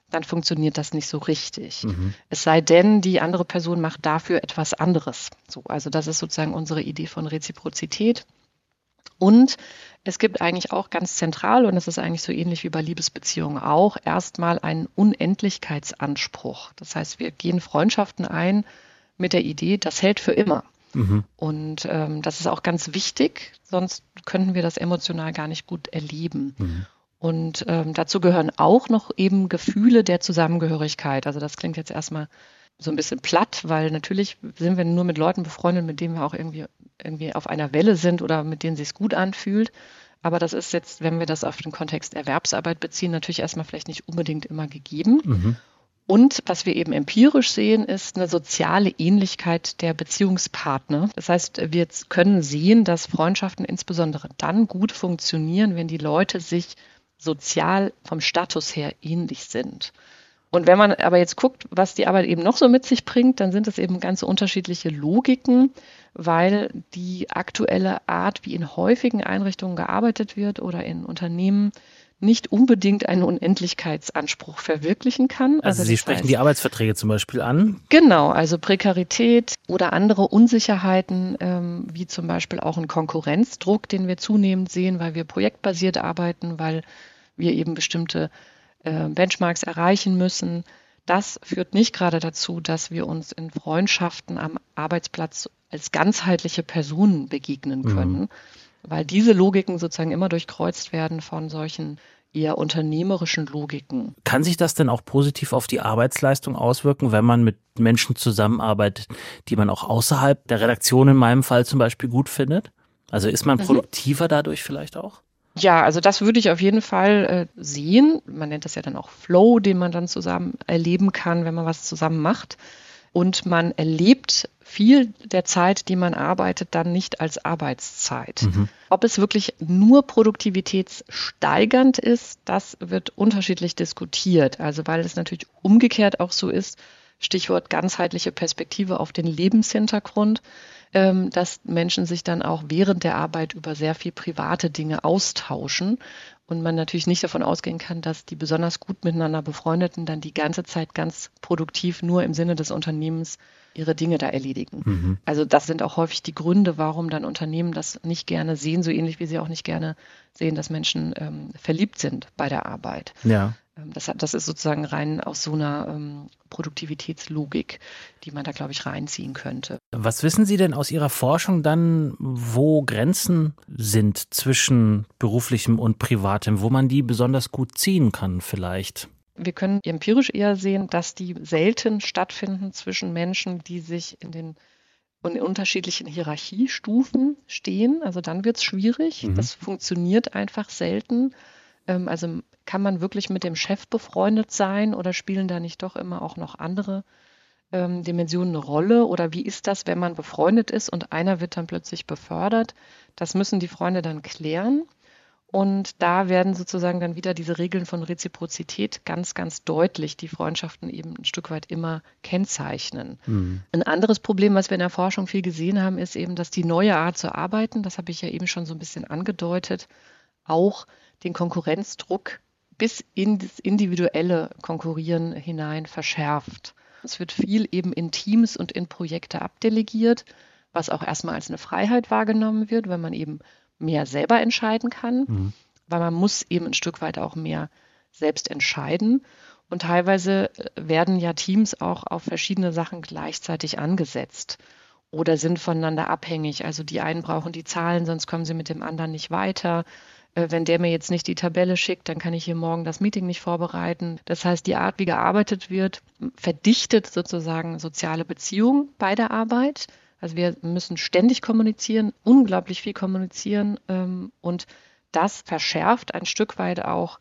dann 0.10 0.24
funktioniert 0.24 0.78
das 0.78 0.94
nicht 0.94 1.08
so 1.08 1.18
richtig. 1.18 1.84
Mhm. 1.84 2.14
Es 2.30 2.44
sei 2.44 2.62
denn, 2.62 3.02
die 3.02 3.22
andere 3.22 3.46
Person 3.46 3.82
macht 3.82 4.06
dafür 4.06 4.44
etwas 4.44 4.74
anderes. 4.74 5.30
So, 5.48 5.64
also 5.66 5.90
das 5.90 6.08
ist 6.08 6.20
sozusagen 6.20 6.54
unsere 6.54 6.82
Idee 6.82 7.08
von 7.08 7.28
Reziprozität. 7.28 8.26
Und 9.20 9.58
es 10.04 10.20
gibt 10.20 10.42
eigentlich 10.42 10.72
auch 10.72 10.90
ganz 10.90 11.16
zentral, 11.16 11.66
und 11.66 11.76
das 11.76 11.88
ist 11.88 12.00
eigentlich 12.00 12.24
so 12.24 12.32
ähnlich 12.32 12.64
wie 12.64 12.70
bei 12.70 12.82
Liebesbeziehungen 12.82 13.62
auch, 13.62 13.98
erstmal 14.04 14.60
einen 14.60 14.88
Unendlichkeitsanspruch. 14.96 16.74
Das 16.76 16.96
heißt, 16.96 17.20
wir 17.20 17.32
gehen 17.32 17.62
Freundschaften 17.62 18.26
ein 18.26 18.66
mit 19.18 19.34
der 19.34 19.44
Idee, 19.44 19.78
das 19.78 20.02
hält 20.02 20.20
für 20.20 20.34
immer. 20.34 20.64
Mhm. 20.94 21.24
Und 21.36 21.88
ähm, 21.90 22.22
das 22.22 22.40
ist 22.40 22.48
auch 22.48 22.64
ganz 22.64 22.94
wichtig, 22.94 23.54
sonst 23.64 24.04
könnten 24.26 24.54
wir 24.54 24.62
das 24.62 24.78
emotional 24.78 25.34
gar 25.34 25.48
nicht 25.48 25.68
gut 25.68 25.88
erleben. 25.90 26.56
Mhm. 26.58 26.86
Und 27.20 27.66
ähm, 27.68 27.94
dazu 27.94 28.20
gehören 28.20 28.52
auch 28.58 28.90
noch 28.90 29.12
eben 29.16 29.48
Gefühle 29.48 30.04
der 30.04 30.20
Zusammengehörigkeit. 30.20 31.26
Also 31.26 31.40
das 31.40 31.56
klingt 31.56 31.78
jetzt 31.78 31.92
erstmal 31.92 32.28
so 32.78 32.92
ein 32.92 32.98
bisschen 32.98 33.22
platt, 33.22 33.62
weil 33.64 33.92
natürlich 33.92 34.38
sind 34.58 34.78
wir 34.78 34.84
nur 34.84 35.04
mit 35.04 35.18
Leuten 35.18 35.44
befreundet, 35.44 35.86
mit 35.86 36.02
denen 36.02 36.16
wir 36.16 36.24
auch 36.24 36.34
irgendwie, 36.34 36.66
irgendwie 37.02 37.34
auf 37.34 37.48
einer 37.48 37.74
Welle 37.74 37.96
sind 37.96 38.22
oder 38.22 38.44
mit 38.44 38.64
denen 38.64 38.74
es 38.74 38.80
sich 38.80 38.94
gut 38.94 39.14
anfühlt. 39.14 39.72
Aber 40.22 40.40
das 40.40 40.54
ist 40.54 40.74
jetzt, 40.74 41.02
wenn 41.02 41.20
wir 41.20 41.26
das 41.26 41.44
auf 41.44 41.58
den 41.58 41.72
Kontext 41.72 42.14
Erwerbsarbeit 42.14 42.80
beziehen, 42.80 43.12
natürlich 43.12 43.40
erstmal 43.40 43.66
vielleicht 43.66 43.88
nicht 43.88 44.08
unbedingt 44.08 44.46
immer 44.46 44.68
gegeben. 44.68 45.22
Mhm. 45.24 45.56
Und 46.06 46.44
was 46.46 46.66
wir 46.66 46.76
eben 46.76 46.92
empirisch 46.92 47.52
sehen, 47.52 47.86
ist 47.86 48.18
eine 48.18 48.28
soziale 48.28 48.90
Ähnlichkeit 48.98 49.82
der 49.82 49.94
Beziehungspartner. 49.94 51.10
Das 51.16 51.30
heißt, 51.30 51.72
wir 51.72 51.88
können 52.10 52.42
sehen, 52.42 52.84
dass 52.84 53.06
Freundschaften 53.06 53.64
insbesondere 53.64 54.30
dann 54.38 54.68
gut 54.68 54.92
funktionieren, 54.92 55.76
wenn 55.76 55.88
die 55.88 55.98
Leute 55.98 56.42
sich 56.42 56.76
sozial 57.18 57.94
vom 58.04 58.20
Status 58.20 58.76
her 58.76 58.94
ähnlich 59.02 59.46
sind. 59.46 59.94
Und 60.52 60.68
wenn 60.68 60.78
man 60.78 60.92
aber 60.94 61.18
jetzt 61.18 61.36
guckt, 61.36 61.66
was 61.72 61.96
die 61.96 62.06
Arbeit 62.06 62.28
eben 62.28 62.44
noch 62.44 62.58
so 62.58 62.70
mit 62.70 62.86
sich 62.86 63.06
bringt, 63.06 63.40
dann 63.40 63.52
sind 63.52 63.68
es 63.68 63.80
eben 63.80 64.00
ganz 64.00 64.22
unterschiedliche 64.22 64.90
Logiken, 64.90 65.72
weil 66.14 66.70
die 66.94 67.32
aktuelle 67.32 68.08
Art, 68.08 68.42
wie 68.44 68.54
in 68.54 68.76
häufigen 68.76 69.24
Einrichtungen 69.24 69.76
gearbeitet 69.76 70.38
wird 70.38 70.62
oder 70.62 70.84
in 70.84 71.06
Unternehmen, 71.06 71.72
nicht 72.24 72.52
unbedingt 72.52 73.08
einen 73.08 73.24
Unendlichkeitsanspruch 73.24 74.58
verwirklichen 74.60 75.28
kann. 75.28 75.60
Also, 75.62 75.82
also 75.82 75.84
Sie 75.84 75.98
sprechen 75.98 76.20
heißt, 76.22 76.30
die 76.30 76.38
Arbeitsverträge 76.38 76.96
zum 76.96 77.10
Beispiel 77.10 77.42
an? 77.42 77.82
Genau, 77.90 78.30
also 78.30 78.58
Prekarität 78.58 79.54
oder 79.68 79.94
andere 79.94 80.28
Unsicherheiten, 80.28 81.38
ähm, 81.40 81.88
wie 81.92 82.08
zum 82.08 82.28
Beispiel 82.28 82.60
auch 82.60 82.78
ein 82.78 82.88
Konkurrenzdruck, 82.88 83.88
den 83.88 84.08
wir 84.08 84.18
zunehmend 84.18 84.72
sehen, 84.72 85.00
weil 85.00 85.14
wir 85.14 85.26
projektbasiert 85.26 85.98
arbeiten, 85.98 86.58
weil 86.60 86.82
wir 87.36 87.52
eben 87.52 87.74
bestimmte 87.74 88.32
äh, 88.84 89.10
Benchmarks 89.10 89.64
erreichen 89.64 90.18
müssen. 90.18 90.64
Das 91.06 91.40
führt 91.44 91.74
nicht 91.74 91.94
gerade 91.94 92.20
dazu, 92.20 92.62
dass 92.62 92.90
wir 92.90 93.08
uns 93.08 93.34
in 93.34 93.52
Freundschaften 93.52 94.38
am 94.38 94.58
Arbeitsplatz 94.76 95.50
als 95.70 95.92
ganzheitliche 95.92 96.64
Personen 96.64 97.28
begegnen 97.28 97.82
mhm. 97.82 97.96
können. 97.96 98.20
Mhm 98.22 98.30
weil 98.88 99.06
diese 99.06 99.34
Logiken 99.34 99.78
sozusagen 99.80 100.12
immer 100.12 100.30
durchkreuzt 100.30 100.94
werden 100.94 101.22
von 101.22 101.50
solchen 101.50 102.00
eher 102.34 102.58
unternehmerischen 102.58 103.46
Logiken. 103.46 104.16
Kann 104.24 104.44
sich 104.44 104.58
das 104.58 104.74
denn 104.74 104.90
auch 104.90 105.06
positiv 105.06 105.54
auf 105.54 105.68
die 105.68 105.82
Arbeitsleistung 105.82 106.56
auswirken, 106.56 107.12
wenn 107.12 107.26
man 107.26 107.44
mit 107.44 107.58
Menschen 107.78 108.16
zusammenarbeitet, 108.16 109.08
die 109.48 109.56
man 109.56 109.70
auch 109.70 109.84
außerhalb 109.84 110.48
der 110.48 110.60
Redaktion 110.60 111.10
in 111.10 111.16
meinem 111.16 111.44
Fall 111.44 111.66
zum 111.66 111.80
Beispiel 111.80 112.10
gut 112.10 112.30
findet? 112.30 112.72
Also 113.12 113.30
ist 113.30 113.46
man 113.46 113.60
mhm. 113.60 113.66
produktiver 113.66 114.26
mhm. 114.26 114.30
dadurch 114.30 114.64
vielleicht 114.64 114.98
auch? 114.98 115.22
Ja, 115.56 115.84
also 115.84 116.00
das 116.00 116.22
würde 116.22 116.40
ich 116.40 116.50
auf 116.50 116.62
jeden 116.62 116.82
Fall 116.82 117.48
äh, 117.56 117.62
sehen. 117.62 118.22
Man 118.26 118.50
nennt 118.50 118.66
das 118.66 118.74
ja 118.74 118.82
dann 118.82 118.96
auch 118.96 119.10
Flow, 119.10 119.60
den 119.60 119.78
man 119.78 119.92
dann 119.92 120.08
zusammen 120.08 120.56
erleben 120.66 121.12
kann, 121.12 121.46
wenn 121.46 121.54
man 121.54 121.66
was 121.66 121.84
zusammen 121.84 122.20
macht. 122.20 122.58
Und 123.14 123.46
man 123.46 123.72
erlebt 123.72 124.50
viel 124.62 125.14
der 125.24 125.46
Zeit, 125.46 125.88
die 125.88 125.96
man 125.96 126.16
arbeitet, 126.16 126.70
dann 126.72 126.92
nicht 126.92 127.22
als 127.22 127.44
Arbeitszeit. 127.46 128.42
Mhm. 128.42 128.70
Ob 128.90 129.04
es 129.04 129.20
wirklich 129.20 129.54
nur 129.60 130.08
produktivitätssteigernd 130.08 132.00
ist, 132.00 132.40
das 132.46 132.76
wird 132.80 133.12
unterschiedlich 133.16 133.76
diskutiert. 133.76 134.60
Also 134.60 134.88
weil 134.88 135.02
es 135.02 135.16
natürlich 135.16 135.46
umgekehrt 135.62 136.20
auch 136.20 136.32
so 136.32 136.50
ist, 136.50 136.80
Stichwort 137.20 137.70
ganzheitliche 137.70 138.32
Perspektive 138.32 139.00
auf 139.00 139.12
den 139.12 139.28
Lebenshintergrund, 139.28 140.42
ähm, 140.94 141.30
dass 141.30 141.62
Menschen 141.64 142.06
sich 142.06 142.24
dann 142.24 142.42
auch 142.42 142.64
während 142.68 143.04
der 143.04 143.16
Arbeit 143.16 143.54
über 143.54 143.76
sehr 143.76 143.96
viel 143.96 144.12
private 144.12 144.70
Dinge 144.70 145.04
austauschen 145.04 146.00
und 146.48 146.62
man 146.62 146.76
natürlich 146.76 147.08
nicht 147.08 147.24
davon 147.24 147.44
ausgehen 147.44 147.78
kann, 147.78 148.02
dass 148.02 148.26
die 148.26 148.36
besonders 148.36 148.80
gut 148.80 149.06
miteinander 149.06 149.42
befreundeten 149.42 150.06
dann 150.06 150.22
die 150.22 150.34
ganze 150.34 150.64
Zeit 150.64 150.94
ganz 150.94 151.32
produktiv 151.42 152.04
nur 152.04 152.24
im 152.24 152.34
Sinne 152.34 152.56
des 152.56 152.72
Unternehmens 152.72 153.38
ihre 153.74 153.96
Dinge 153.96 154.18
da 154.18 154.28
erledigen. 154.28 154.82
Mhm. 154.86 155.18
Also 155.26 155.46
das 155.46 155.66
sind 155.66 155.82
auch 155.82 155.98
häufig 155.98 156.22
die 156.22 156.36
Gründe, 156.36 156.78
warum 156.78 157.10
dann 157.10 157.26
Unternehmen 157.26 157.72
das 157.72 158.00
nicht 158.04 158.28
gerne 158.28 158.56
sehen, 158.56 158.84
so 158.84 158.92
ähnlich 158.92 159.20
wie 159.20 159.26
sie 159.26 159.40
auch 159.40 159.48
nicht 159.48 159.64
gerne 159.64 159.96
sehen, 160.34 160.56
dass 160.56 160.70
Menschen 160.70 161.14
ähm, 161.18 161.50
verliebt 161.56 161.98
sind 161.98 162.28
bei 162.38 162.50
der 162.50 162.66
Arbeit. 162.66 163.14
Ja. 163.24 163.54
Ähm, 163.78 163.92
das, 163.94 164.12
das, 164.16 164.34
ist 164.34 164.46
sozusagen 164.46 164.86
rein 164.86 165.22
aus 165.22 165.44
so 165.44 165.54
einer 165.54 165.88
ähm, 165.90 166.30
Produktivitätslogik, 166.50 167.80
die 168.24 168.32
man 168.32 168.44
da, 168.44 168.52
glaube 168.52 168.72
ich, 168.72 168.86
reinziehen 168.86 169.34
könnte. 169.34 169.80
Was 169.92 170.24
wissen 170.24 170.46
Sie 170.46 170.58
denn 170.58 170.74
aus 170.74 170.92
Ihrer 170.92 171.10
Forschung 171.10 171.64
dann, 171.64 172.16
wo 172.20 172.84
Grenzen 172.84 173.54
sind 173.68 174.34
zwischen 174.34 175.06
beruflichem 175.20 175.80
und 175.80 176.00
privatem, 176.00 176.62
wo 176.62 176.70
man 176.70 176.88
die 176.88 177.02
besonders 177.02 177.52
gut 177.52 177.78
ziehen 177.78 178.12
kann 178.12 178.42
vielleicht? 178.42 179.10
Wir 179.36 179.54
können 179.54 179.80
empirisch 179.84 180.30
eher 180.32 180.56
sehen, 180.56 180.88
dass 180.88 181.16
die 181.16 181.36
selten 181.42 182.02
stattfinden 182.02 182.72
zwischen 182.72 183.14
Menschen, 183.14 183.64
die 183.64 183.80
sich 183.80 184.22
in 184.22 184.32
den 184.32 184.56
in 185.26 185.42
unterschiedlichen 185.42 186.06
Hierarchiestufen 186.06 187.38
stehen. 187.48 188.02
Also 188.04 188.20
dann 188.20 188.44
wird 188.44 188.58
es 188.58 188.64
schwierig. 188.64 189.24
Mhm. 189.24 189.36
Das 189.36 189.54
funktioniert 189.54 190.36
einfach 190.36 190.70
selten. 190.70 191.34
Ähm, 191.88 192.08
also 192.08 192.40
kann 192.66 192.82
man 192.82 193.02
wirklich 193.02 193.30
mit 193.30 193.44
dem 193.44 193.56
Chef 193.56 193.88
befreundet 193.88 194.52
sein 194.52 194.94
oder 194.94 195.14
spielen 195.14 195.48
da 195.48 195.60
nicht 195.60 195.84
doch 195.84 195.96
immer 195.96 196.22
auch 196.22 196.38
noch 196.38 196.56
andere 196.56 197.04
ähm, 197.72 198.04
Dimensionen 198.04 198.56
eine 198.56 198.64
Rolle? 198.64 199.06
Oder 199.06 199.34
wie 199.34 199.42
ist 199.42 199.68
das, 199.68 199.86
wenn 199.86 200.00
man 200.00 200.16
befreundet 200.16 200.72
ist 200.72 200.90
und 200.90 201.12
einer 201.12 201.42
wird 201.42 201.58
dann 201.58 201.68
plötzlich 201.68 202.08
befördert? 202.08 202.76
Das 203.16 203.34
müssen 203.36 203.60
die 203.60 203.68
Freunde 203.68 204.02
dann 204.02 204.22
klären. 204.22 204.84
Und 205.54 206.02
da 206.02 206.30
werden 206.30 206.56
sozusagen 206.56 207.00
dann 207.00 207.16
wieder 207.16 207.36
diese 207.36 207.60
Regeln 207.60 207.86
von 207.86 208.02
Reziprozität 208.02 209.06
ganz, 209.06 209.36
ganz 209.36 209.64
deutlich, 209.64 210.18
die 210.18 210.28
Freundschaften 210.28 210.90
eben 210.90 211.14
ein 211.16 211.26
Stück 211.26 211.52
weit 211.52 211.68
immer 211.68 212.02
kennzeichnen. 212.24 213.20
Mhm. 213.28 213.62
Ein 213.72 213.84
anderes 213.84 214.20
Problem, 214.20 214.56
was 214.56 214.72
wir 214.72 214.76
in 214.76 214.80
der 214.80 214.90
Forschung 214.90 215.28
viel 215.28 215.44
gesehen 215.44 215.80
haben, 215.80 216.00
ist 216.00 216.16
eben, 216.16 216.34
dass 216.34 216.50
die 216.50 216.64
neue 216.64 216.98
Art 216.98 217.20
zu 217.20 217.36
arbeiten, 217.36 217.84
das 217.84 218.00
habe 218.00 218.10
ich 218.10 218.24
ja 218.24 218.30
eben 218.30 218.48
schon 218.48 218.66
so 218.66 218.74
ein 218.74 218.80
bisschen 218.80 219.06
angedeutet, 219.06 219.88
auch 220.44 220.88
den 221.24 221.34
Konkurrenzdruck 221.34 222.40
bis 222.78 223.04
in 223.14 223.40
das 223.40 223.60
individuelle 223.60 224.50
Konkurrieren 224.62 225.34
hinein 225.34 225.86
verschärft. 225.86 226.74
Es 227.04 227.20
wird 227.20 227.32
viel 227.32 227.68
eben 227.72 227.94
in 227.94 228.12
Teams 228.12 228.58
und 228.58 228.72
in 228.72 228.88
Projekte 228.88 229.42
abdelegiert, 229.42 230.26
was 230.72 230.90
auch 230.90 231.04
erstmal 231.04 231.36
als 231.36 231.50
eine 231.50 231.58
Freiheit 231.58 232.10
wahrgenommen 232.10 232.70
wird, 232.72 232.88
weil 232.88 232.98
man 232.98 233.14
eben 233.14 233.40
mehr 233.78 234.06
selber 234.06 234.42
entscheiden 234.42 234.90
kann, 234.90 235.26
mhm. 235.28 235.54
weil 235.88 236.00
man 236.00 236.14
muss 236.14 236.44
eben 236.50 236.66
ein 236.66 236.74
Stück 236.74 237.02
weit 237.02 237.18
auch 237.18 237.36
mehr 237.36 237.70
selbst 238.12 238.50
entscheiden. 238.50 239.26
Und 239.70 239.84
teilweise 239.84 240.50
äh, 240.58 240.70
werden 240.76 241.18
ja 241.18 241.34
Teams 241.34 241.80
auch 241.80 242.06
auf 242.06 242.24
verschiedene 242.24 242.72
Sachen 242.72 243.02
gleichzeitig 243.02 243.80
angesetzt 243.80 244.58
oder 245.12 245.38
sind 245.38 245.60
voneinander 245.60 246.10
abhängig. 246.10 246.66
Also 246.66 246.84
die 246.84 247.02
einen 247.02 247.22
brauchen 247.22 247.52
die 247.52 247.64
Zahlen, 247.64 248.06
sonst 248.06 248.26
kommen 248.26 248.46
sie 248.46 248.54
mit 248.54 248.70
dem 248.70 248.82
anderen 248.82 249.12
nicht 249.12 249.30
weiter. 249.30 249.84
Äh, 250.36 250.48
wenn 250.50 250.66
der 250.66 250.80
mir 250.80 250.92
jetzt 250.92 251.12
nicht 251.12 251.28
die 251.28 251.36
Tabelle 251.36 251.78
schickt, 251.78 252.10
dann 252.10 252.20
kann 252.20 252.34
ich 252.34 252.46
hier 252.46 252.56
morgen 252.56 252.84
das 252.84 253.00
Meeting 253.00 253.26
nicht 253.26 253.42
vorbereiten. 253.42 254.20
Das 254.26 254.46
heißt, 254.46 254.66
die 254.68 254.76
Art, 254.76 255.00
wie 255.00 255.06
gearbeitet 255.06 255.70
wird, 255.70 256.02
verdichtet 256.36 257.08
sozusagen 257.08 257.80
soziale 257.80 258.26
Beziehungen 258.26 258.90
bei 258.98 259.16
der 259.16 259.32
Arbeit. 259.32 259.88
Also 260.20 260.36
wir 260.36 260.56
müssen 260.62 260.98
ständig 260.98 261.42
kommunizieren, 261.42 262.14
unglaublich 262.24 262.82
viel 262.82 262.94
kommunizieren 262.94 263.80
ähm, 263.90 264.32
und 264.42 264.68
das 265.12 265.42
verschärft 265.42 266.16
ein 266.16 266.26
Stück 266.26 266.58
weit 266.58 266.84
auch 266.84 267.20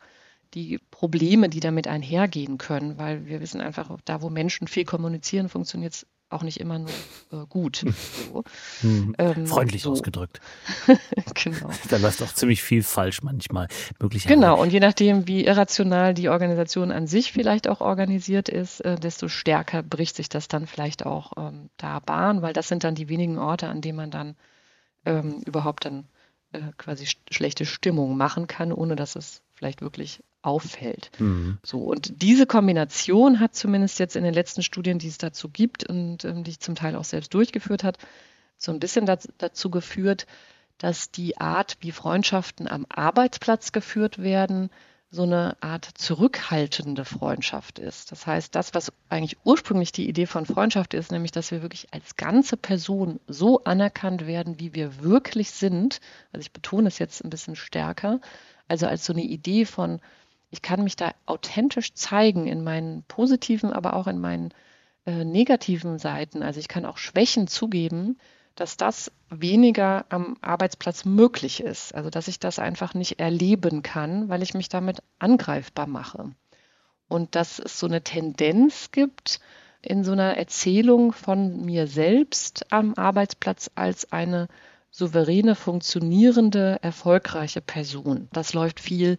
die 0.55 0.79
Probleme, 0.91 1.49
die 1.49 1.61
damit 1.61 1.89
einhergehen 1.89 2.59
können, 2.59 2.99
weil 2.99 3.27
wir 3.27 3.41
wissen 3.41 3.61
einfach, 3.61 3.91
da 4.05 4.23
wo 4.23 4.31
Menschen 4.31 4.69
viel 4.69 4.85
kommunizieren, 4.85 5.49
funktioniert 5.49 5.95
es 5.95 6.07
auch 6.33 6.43
nicht 6.43 6.61
immer 6.61 6.79
nur 6.79 6.91
äh, 7.33 7.47
gut. 7.49 7.85
So. 8.33 8.45
Hm. 8.81 9.15
Ähm, 9.19 9.47
Freundlich 9.47 9.83
so. 9.83 9.93
ausgedrückt. 9.93 10.41
genau. 11.35 11.71
Da 11.89 11.97
läuft 11.99 12.23
auch 12.23 12.33
ziemlich 12.33 12.63
viel 12.63 12.83
falsch 12.83 13.23
manchmal. 13.23 13.69
Möglicherweise. 14.01 14.35
Genau, 14.35 14.61
und 14.61 14.73
je 14.73 14.81
nachdem, 14.81 15.27
wie 15.27 15.45
irrational 15.45 16.15
die 16.15 16.29
Organisation 16.29 16.91
an 16.91 17.07
sich 17.07 17.33
vielleicht 17.33 17.69
auch 17.69 17.81
organisiert 17.81 18.49
ist, 18.49 18.81
äh, 18.81 18.97
desto 18.97 19.29
stärker 19.29 19.83
bricht 19.83 20.17
sich 20.17 20.29
das 20.29 20.49
dann 20.49 20.67
vielleicht 20.67 21.05
auch 21.05 21.33
ähm, 21.37 21.71
da 21.77 21.99
Bahn, 22.01 22.43
weil 22.43 22.53
das 22.53 22.69
sind 22.69 22.85
dann 22.85 22.95
die 22.95 23.09
wenigen 23.09 23.39
Orte, 23.39 23.69
an 23.69 23.81
denen 23.81 23.97
man 23.97 24.11
dann 24.11 24.37
ähm, 25.05 25.43
überhaupt 25.47 25.85
dann 25.85 26.07
äh, 26.53 26.61
quasi 26.77 27.07
sch 27.07 27.17
schlechte 27.31 27.67
Stimmung 27.67 28.17
machen 28.17 28.47
kann, 28.47 28.73
ohne 28.73 28.97
dass 28.97 29.17
es 29.17 29.43
vielleicht 29.55 29.83
wirklich 29.83 30.23
auffällt. 30.43 31.11
Mhm. 31.19 31.59
So, 31.63 31.79
und 31.79 32.21
diese 32.23 32.47
Kombination 32.47 33.41
hat 33.41 33.55
zumindest 33.55 33.99
jetzt 33.99 34.17
in 34.17 34.25
den 34.25 34.35
letzten 34.35 34.63
Studien, 34.63 34.99
die 34.99 35.09
es 35.09 35.19
dazu 35.19 35.49
gibt 35.49 35.89
und 35.89 36.25
ähm, 36.25 36.45
die 36.45 36.51
ich 36.51 36.61
zum 36.61 36.75
Teil 36.75 36.97
auch 36.97 37.05
selbst 37.05 37.33
durchgeführt 37.33 37.85
hat, 37.85 37.99
so 38.59 38.73
ein 38.73 38.81
bisschen 38.81 39.07
dazu, 39.07 39.29
dazu 39.39 39.71
geführt, 39.71 40.27
dass 40.79 41.11
die 41.11 41.41
Art, 41.41 41.77
wie 41.81 41.93
Freundschaften 41.93 42.69
am 42.69 42.87
Arbeitsplatz 42.89 43.73
geführt 43.73 44.19
werden, 44.19 44.71
so 45.13 45.25
eine 45.25 45.59
Art 45.61 45.85
zurückhaltende 45.85 47.05
Freundschaft 47.05 47.79
ist. 47.79 48.11
Das 48.11 48.27
heißt, 48.27 48.55
das, 48.55 48.73
was 48.73 48.93
eigentlich 49.11 49.37
ursprünglich 49.45 49.93
die 49.93 50.09
Idee 50.09 50.25
von 50.25 50.47
Freundschaft 50.47 50.95
ist, 50.95 51.13
nämlich, 51.13 51.33
dass 51.33 51.51
wir 51.51 51.61
wirklich 51.61 51.93
als 51.93 52.17
ganze 52.17 52.57
Person 52.57 53.21
so 53.29 53.63
anerkannt 53.65 54.27
werden, 54.27 54.59
wie 54.59 54.75
wir 54.75 55.03
wirklich 55.03 55.51
sind. 55.51 56.01
Also 56.33 56.47
ich 56.47 56.53
betone 56.53 56.89
es 56.89 56.99
jetzt 56.99 57.23
ein 57.23 57.29
bisschen 57.29 57.57
stärker, 57.57 58.21
also 58.69 58.87
als 58.87 59.05
so 59.05 59.13
eine 59.13 59.23
Idee 59.23 59.67
von, 59.67 60.01
ich 60.53 60.61
kann 60.61 60.85
mich 60.85 60.97
da 60.97 61.13
authentisch 61.25 61.95
zeigen 61.95 62.47
in 62.47 62.63
meinen 62.63 63.05
positiven, 63.05 63.73
aber 63.73 63.95
auch 63.95 64.07
in 64.07 64.19
meinen 64.19 64.53
äh, 65.07 65.25
negativen 65.25 65.99
Seiten. 65.99 66.43
Also 66.43 66.61
ich 66.61 66.69
kann 66.69 66.85
auch 66.85 66.99
Schwächen 66.99 67.49
zugeben, 67.49 68.19
dass 68.55 68.77
das 68.77 69.11
weniger 69.31 70.05
am 70.11 70.37
Arbeitsplatz 70.43 71.07
möglich 71.07 71.63
ist. 71.63 71.95
Also 71.95 72.11
dass 72.11 72.29
ich 72.29 72.39
das 72.39 72.59
einfach 72.59 72.93
nicht 72.93 73.19
erleben 73.19 73.83
kann, 73.83 74.29
weil 74.29 74.43
ich 74.43 74.53
mich 74.53 74.69
damit 74.69 75.03
angreifbar 75.19 75.87
mache. 75.87 76.33
Und 77.09 77.35
dass 77.35 77.59
es 77.59 77.79
so 77.81 77.87
eine 77.87 78.03
Tendenz 78.03 78.91
gibt 78.93 79.41
in 79.81 80.05
so 80.05 80.13
einer 80.13 80.37
Erzählung 80.37 81.13
von 81.13 81.65
mir 81.65 81.87
selbst 81.87 82.71
am 82.71 82.93
Arbeitsplatz 82.95 83.71
als 83.75 84.13
eine 84.13 84.49
souveräne, 84.91 85.55
funktionierende, 85.55 86.79
erfolgreiche 86.83 87.63
Person. 87.63 88.29
Das 88.35 88.53
läuft 88.53 88.81
viel 88.81 89.17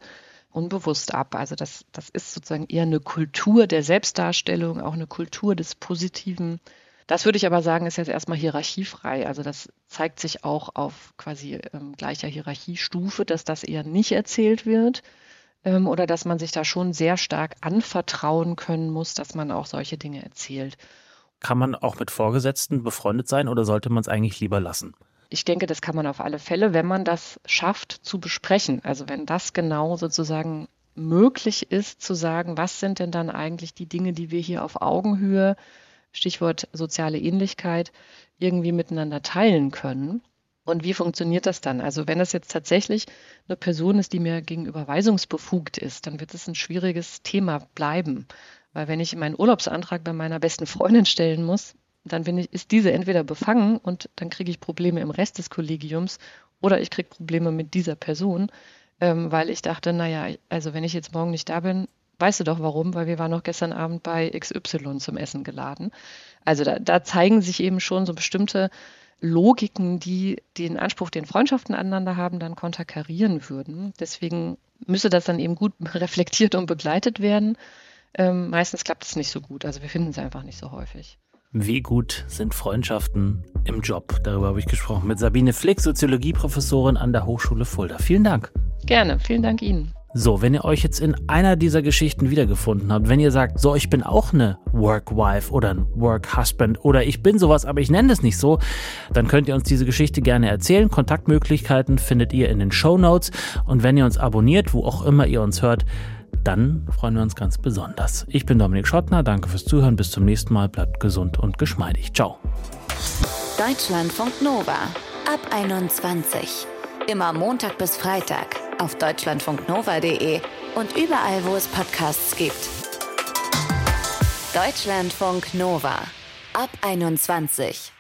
unbewusst 0.54 1.14
ab. 1.14 1.36
Also 1.36 1.56
das, 1.56 1.86
das 1.92 2.10
ist 2.10 2.34
sozusagen 2.34 2.68
eher 2.68 2.84
eine 2.84 3.00
Kultur 3.00 3.68
der 3.68 3.84
Selbstdarstellung, 3.84 4.82
auch 4.82 4.94
eine 4.94 5.08
Kultur 5.08 5.56
des 5.56 5.76
Positiven. 5.76 6.60
Das 7.08 7.26
würde 7.26 7.38
ich 7.38 7.46
aber 7.46 7.62
sagen, 7.62 7.86
ist 7.86 7.98
jetzt 7.98 8.08
erstmal 8.08 8.38
hierarchiefrei. 8.38 9.28
Also 9.28 9.44
das 9.44 9.70
zeigt 9.88 10.20
sich 10.20 10.46
auch 10.46 10.70
auf 10.76 11.14
quasi 11.18 11.60
ähm, 11.74 11.94
gleicher 11.98 12.28
Hierarchiestufe, 12.28 13.26
dass 13.26 13.44
das 13.44 13.64
eher 13.64 13.84
nicht 13.84 14.12
erzählt 14.12 14.66
wird 14.66 15.04
ähm, 15.66 15.88
oder 15.88 16.08
dass 16.08 16.26
man 16.26 16.40
sich 16.40 16.52
da 16.52 16.64
schon 16.64 16.94
sehr 16.94 17.18
stark 17.18 17.56
anvertrauen 17.62 18.56
können 18.56 18.90
muss, 18.90 19.14
dass 19.14 19.36
man 19.36 19.52
auch 19.52 19.66
solche 19.66 19.98
Dinge 19.98 20.24
erzählt. 20.24 20.78
Kann 21.40 21.58
man 21.58 21.76
auch 21.76 22.00
mit 22.00 22.10
Vorgesetzten 22.10 22.84
befreundet 22.84 23.28
sein 23.28 23.50
oder 23.50 23.66
sollte 23.66 23.90
man 23.90 24.02
es 24.02 24.08
eigentlich 24.08 24.40
lieber 24.40 24.62
lassen? 24.62 24.94
Ich 25.34 25.46
denke, 25.46 25.66
das 25.66 25.82
kann 25.82 25.96
man 25.96 26.06
auf 26.06 26.22
alle 26.22 26.38
Fälle, 26.38 26.74
wenn 26.74 26.86
man 26.86 27.04
das 27.04 27.40
schafft 27.46 27.92
zu 27.92 28.20
besprechen. 28.20 28.82
Also 28.84 29.10
wenn 29.10 29.26
das 29.26 29.54
genau 29.54 29.98
sozusagen 29.98 30.68
möglich 30.94 31.72
ist, 31.72 32.04
zu 32.04 32.14
sagen, 32.14 32.56
was 32.56 32.80
sind 32.80 33.00
denn 33.00 33.10
dann 33.10 33.32
eigentlich 33.32 33.74
die 33.74 33.88
Dinge, 33.88 34.14
die 34.14 34.30
wir 34.30 34.40
hier 34.40 34.64
auf 34.64 34.82
Augenhöhe, 34.82 35.56
Stichwort 36.12 36.68
soziale 36.72 37.18
Ähnlichkeit, 37.18 37.92
irgendwie 38.38 38.72
miteinander 38.72 39.24
teilen 39.24 39.72
können. 39.72 40.22
Und 40.66 40.84
wie 40.84 40.94
funktioniert 40.94 41.48
das 41.48 41.62
dann? 41.62 41.82
Also 41.82 42.08
wenn 42.08 42.20
es 42.20 42.32
jetzt 42.32 42.52
tatsächlich 42.52 43.08
eine 43.48 43.58
Person 43.58 43.98
ist, 43.98 44.14
die 44.14 44.20
mir 44.20 44.44
gegenüber 44.44 44.88
weisungsbefugt 44.88 45.80
ist, 45.80 46.06
dann 46.06 46.20
wird 46.20 46.36
es 46.36 46.48
ein 46.48 46.54
schwieriges 46.54 47.24
Thema 47.24 47.68
bleiben. 47.74 48.28
Weil 48.72 48.88
wenn 48.88 49.00
ich 49.00 49.16
meinen 49.16 49.36
Urlaubsantrag 49.38 50.04
bei 50.04 50.14
meiner 50.14 50.40
besten 50.40 50.68
Freundin 50.68 51.08
stellen 51.08 51.44
muss, 51.44 51.74
dann 52.06 52.26
ich, 52.38 52.52
ist 52.52 52.72
diese 52.72 52.92
entweder 52.92 53.24
befangen 53.24 53.78
und 53.78 54.10
dann 54.16 54.30
kriege 54.30 54.52
ich 54.52 54.60
Probleme 54.60 55.02
im 55.02 55.12
Rest 55.12 55.38
des 55.38 55.50
Kollegiums 55.50 56.20
oder 56.62 56.82
ich 56.82 56.90
kriege 56.90 57.10
Probleme 57.10 57.52
mit 57.52 57.74
dieser 57.74 57.96
Person, 57.96 58.52
ähm, 59.02 59.32
weil 59.32 59.50
ich 59.50 59.62
dachte, 59.62 59.94
naja, 59.94 60.36
also 60.50 60.74
wenn 60.74 60.84
ich 60.84 60.94
jetzt 60.94 61.14
morgen 61.14 61.32
nicht 61.32 61.50
da 61.50 61.62
bin, 61.62 61.88
weißt 62.20 62.42
du 62.42 62.44
doch 62.44 62.60
warum, 62.60 62.94
weil 62.94 63.08
wir 63.08 63.20
waren 63.20 63.32
noch 63.32 63.44
gestern 63.44 63.74
Abend 63.74 64.04
bei 64.04 64.30
XY 64.30 64.98
zum 65.00 65.18
Essen 65.18 65.44
geladen. 65.44 65.92
Also 66.46 66.64
da, 66.64 66.80
da 66.80 67.04
zeigen 67.04 67.42
sich 67.42 67.62
eben 67.62 67.80
schon 67.80 68.06
so 68.06 68.14
bestimmte 68.14 68.70
Logiken, 69.20 70.00
die 70.00 70.42
den 70.58 70.78
Anspruch, 70.78 71.10
den 71.10 71.26
Freundschaften 71.26 71.76
aneinander 71.76 72.18
haben, 72.18 72.40
dann 72.40 72.56
konterkarieren 72.56 73.50
würden. 73.50 73.94
Deswegen 74.00 74.58
müsste 74.86 75.10
das 75.10 75.26
dann 75.26 75.40
eben 75.40 75.56
gut 75.56 75.74
reflektiert 75.94 76.56
und 76.56 76.66
begleitet 76.66 77.20
werden. 77.20 77.58
Ähm, 78.16 78.50
meistens 78.50 78.84
klappt 78.84 79.06
es 79.06 79.16
nicht 79.16 79.30
so 79.30 79.42
gut. 79.42 79.66
Also 79.66 79.82
wir 79.82 79.90
finden 79.90 80.10
es 80.10 80.20
einfach 80.20 80.44
nicht 80.44 80.58
so 80.58 80.72
häufig. 80.72 81.18
Wie 81.56 81.82
gut 81.82 82.26
sind 82.28 82.56
Freundschaften 82.56 83.44
im 83.66 83.82
Job? 83.82 84.22
Darüber 84.24 84.48
habe 84.48 84.60
ich 84.60 84.66
gesprochen 84.66 85.08
mit 85.08 85.20
Sabine 85.20 85.54
Flick, 85.54 85.82
Soziologieprofessorin 85.82 86.98
an 86.98 87.14
der 87.14 87.28
Hochschule 87.28 87.64
Fulda. 87.64 88.00
Vielen 88.00 88.24
Dank. 88.24 88.52
Gerne, 88.88 89.20
vielen 89.20 89.44
Dank 89.44 89.62
Ihnen. 89.62 89.94
So, 90.16 90.42
wenn 90.42 90.56
ihr 90.56 90.66
euch 90.66 90.82
jetzt 90.82 91.00
in 91.00 91.16
einer 91.30 91.56
dieser 91.56 91.84
Geschichten 91.84 92.32
wiedergefunden 92.32 92.92
habt, 92.92 93.08
wenn 93.08 93.20
ihr 93.20 93.30
sagt, 93.30 93.60
so, 93.60 93.76
ich 93.76 93.92
bin 93.92 94.02
auch 94.02 94.34
eine 94.34 94.58
Work-Wife 94.72 95.52
oder 95.52 95.70
ein 95.70 95.86
Work-Husband 95.94 96.84
oder 96.84 97.04
ich 97.04 97.22
bin 97.22 97.38
sowas, 97.38 97.66
aber 97.66 97.82
ich 97.82 97.92
nenne 97.92 98.12
es 98.12 98.24
nicht 98.24 98.40
so, 98.40 98.58
dann 99.12 99.28
könnt 99.28 99.48
ihr 99.48 99.54
uns 99.54 99.66
diese 99.66 99.86
Geschichte 99.86 100.24
gerne 100.24 100.50
erzählen. 100.50 100.90
Kontaktmöglichkeiten 100.90 102.00
findet 102.00 102.34
ihr 102.34 102.50
in 102.50 102.58
den 102.58 102.72
Show 102.72 102.98
Notes. 102.98 103.30
Und 103.68 103.84
wenn 103.84 103.96
ihr 103.96 104.06
uns 104.06 104.18
abonniert, 104.18 104.74
wo 104.74 104.86
auch 104.86 105.06
immer 105.06 105.28
ihr 105.28 105.44
uns 105.44 105.62
hört, 105.62 105.86
dann 106.44 106.88
freuen 106.92 107.16
wir 107.16 107.22
uns 107.22 107.36
ganz 107.36 107.58
besonders. 107.58 108.26
Ich 108.30 108.46
bin 108.46 108.60
Dominik 108.60 108.88
Schottner, 108.88 109.24
danke 109.24 109.50
fürs 109.50 109.66
Zuhören, 109.66 109.96
bis 109.96 110.12
zum 110.12 110.26
nächsten 110.26 110.54
Mal, 110.54 110.70
bleibt 110.70 111.00
gesund 111.00 111.40
und 111.40 111.58
geschmeidig. 111.58 112.14
Ciao. 112.14 112.40
Deutschlandfunk 113.58 114.42
Nova 114.42 114.78
ab 115.32 115.40
21. 115.52 116.68
Immer 117.08 117.34
Montag 117.34 117.78
bis 117.78 117.98
Freitag 117.98 118.56
auf 118.80 118.96
deutschlandfunknova.de 118.96 120.42
und 120.76 120.98
überall, 120.98 121.44
wo 121.44 121.56
es 121.56 121.68
Podcasts 121.68 122.36
gibt. 122.36 122.70
Deutschlandfunk 124.54 125.54
Nova 125.54 125.96
ab 126.54 126.70
21. 126.82 127.92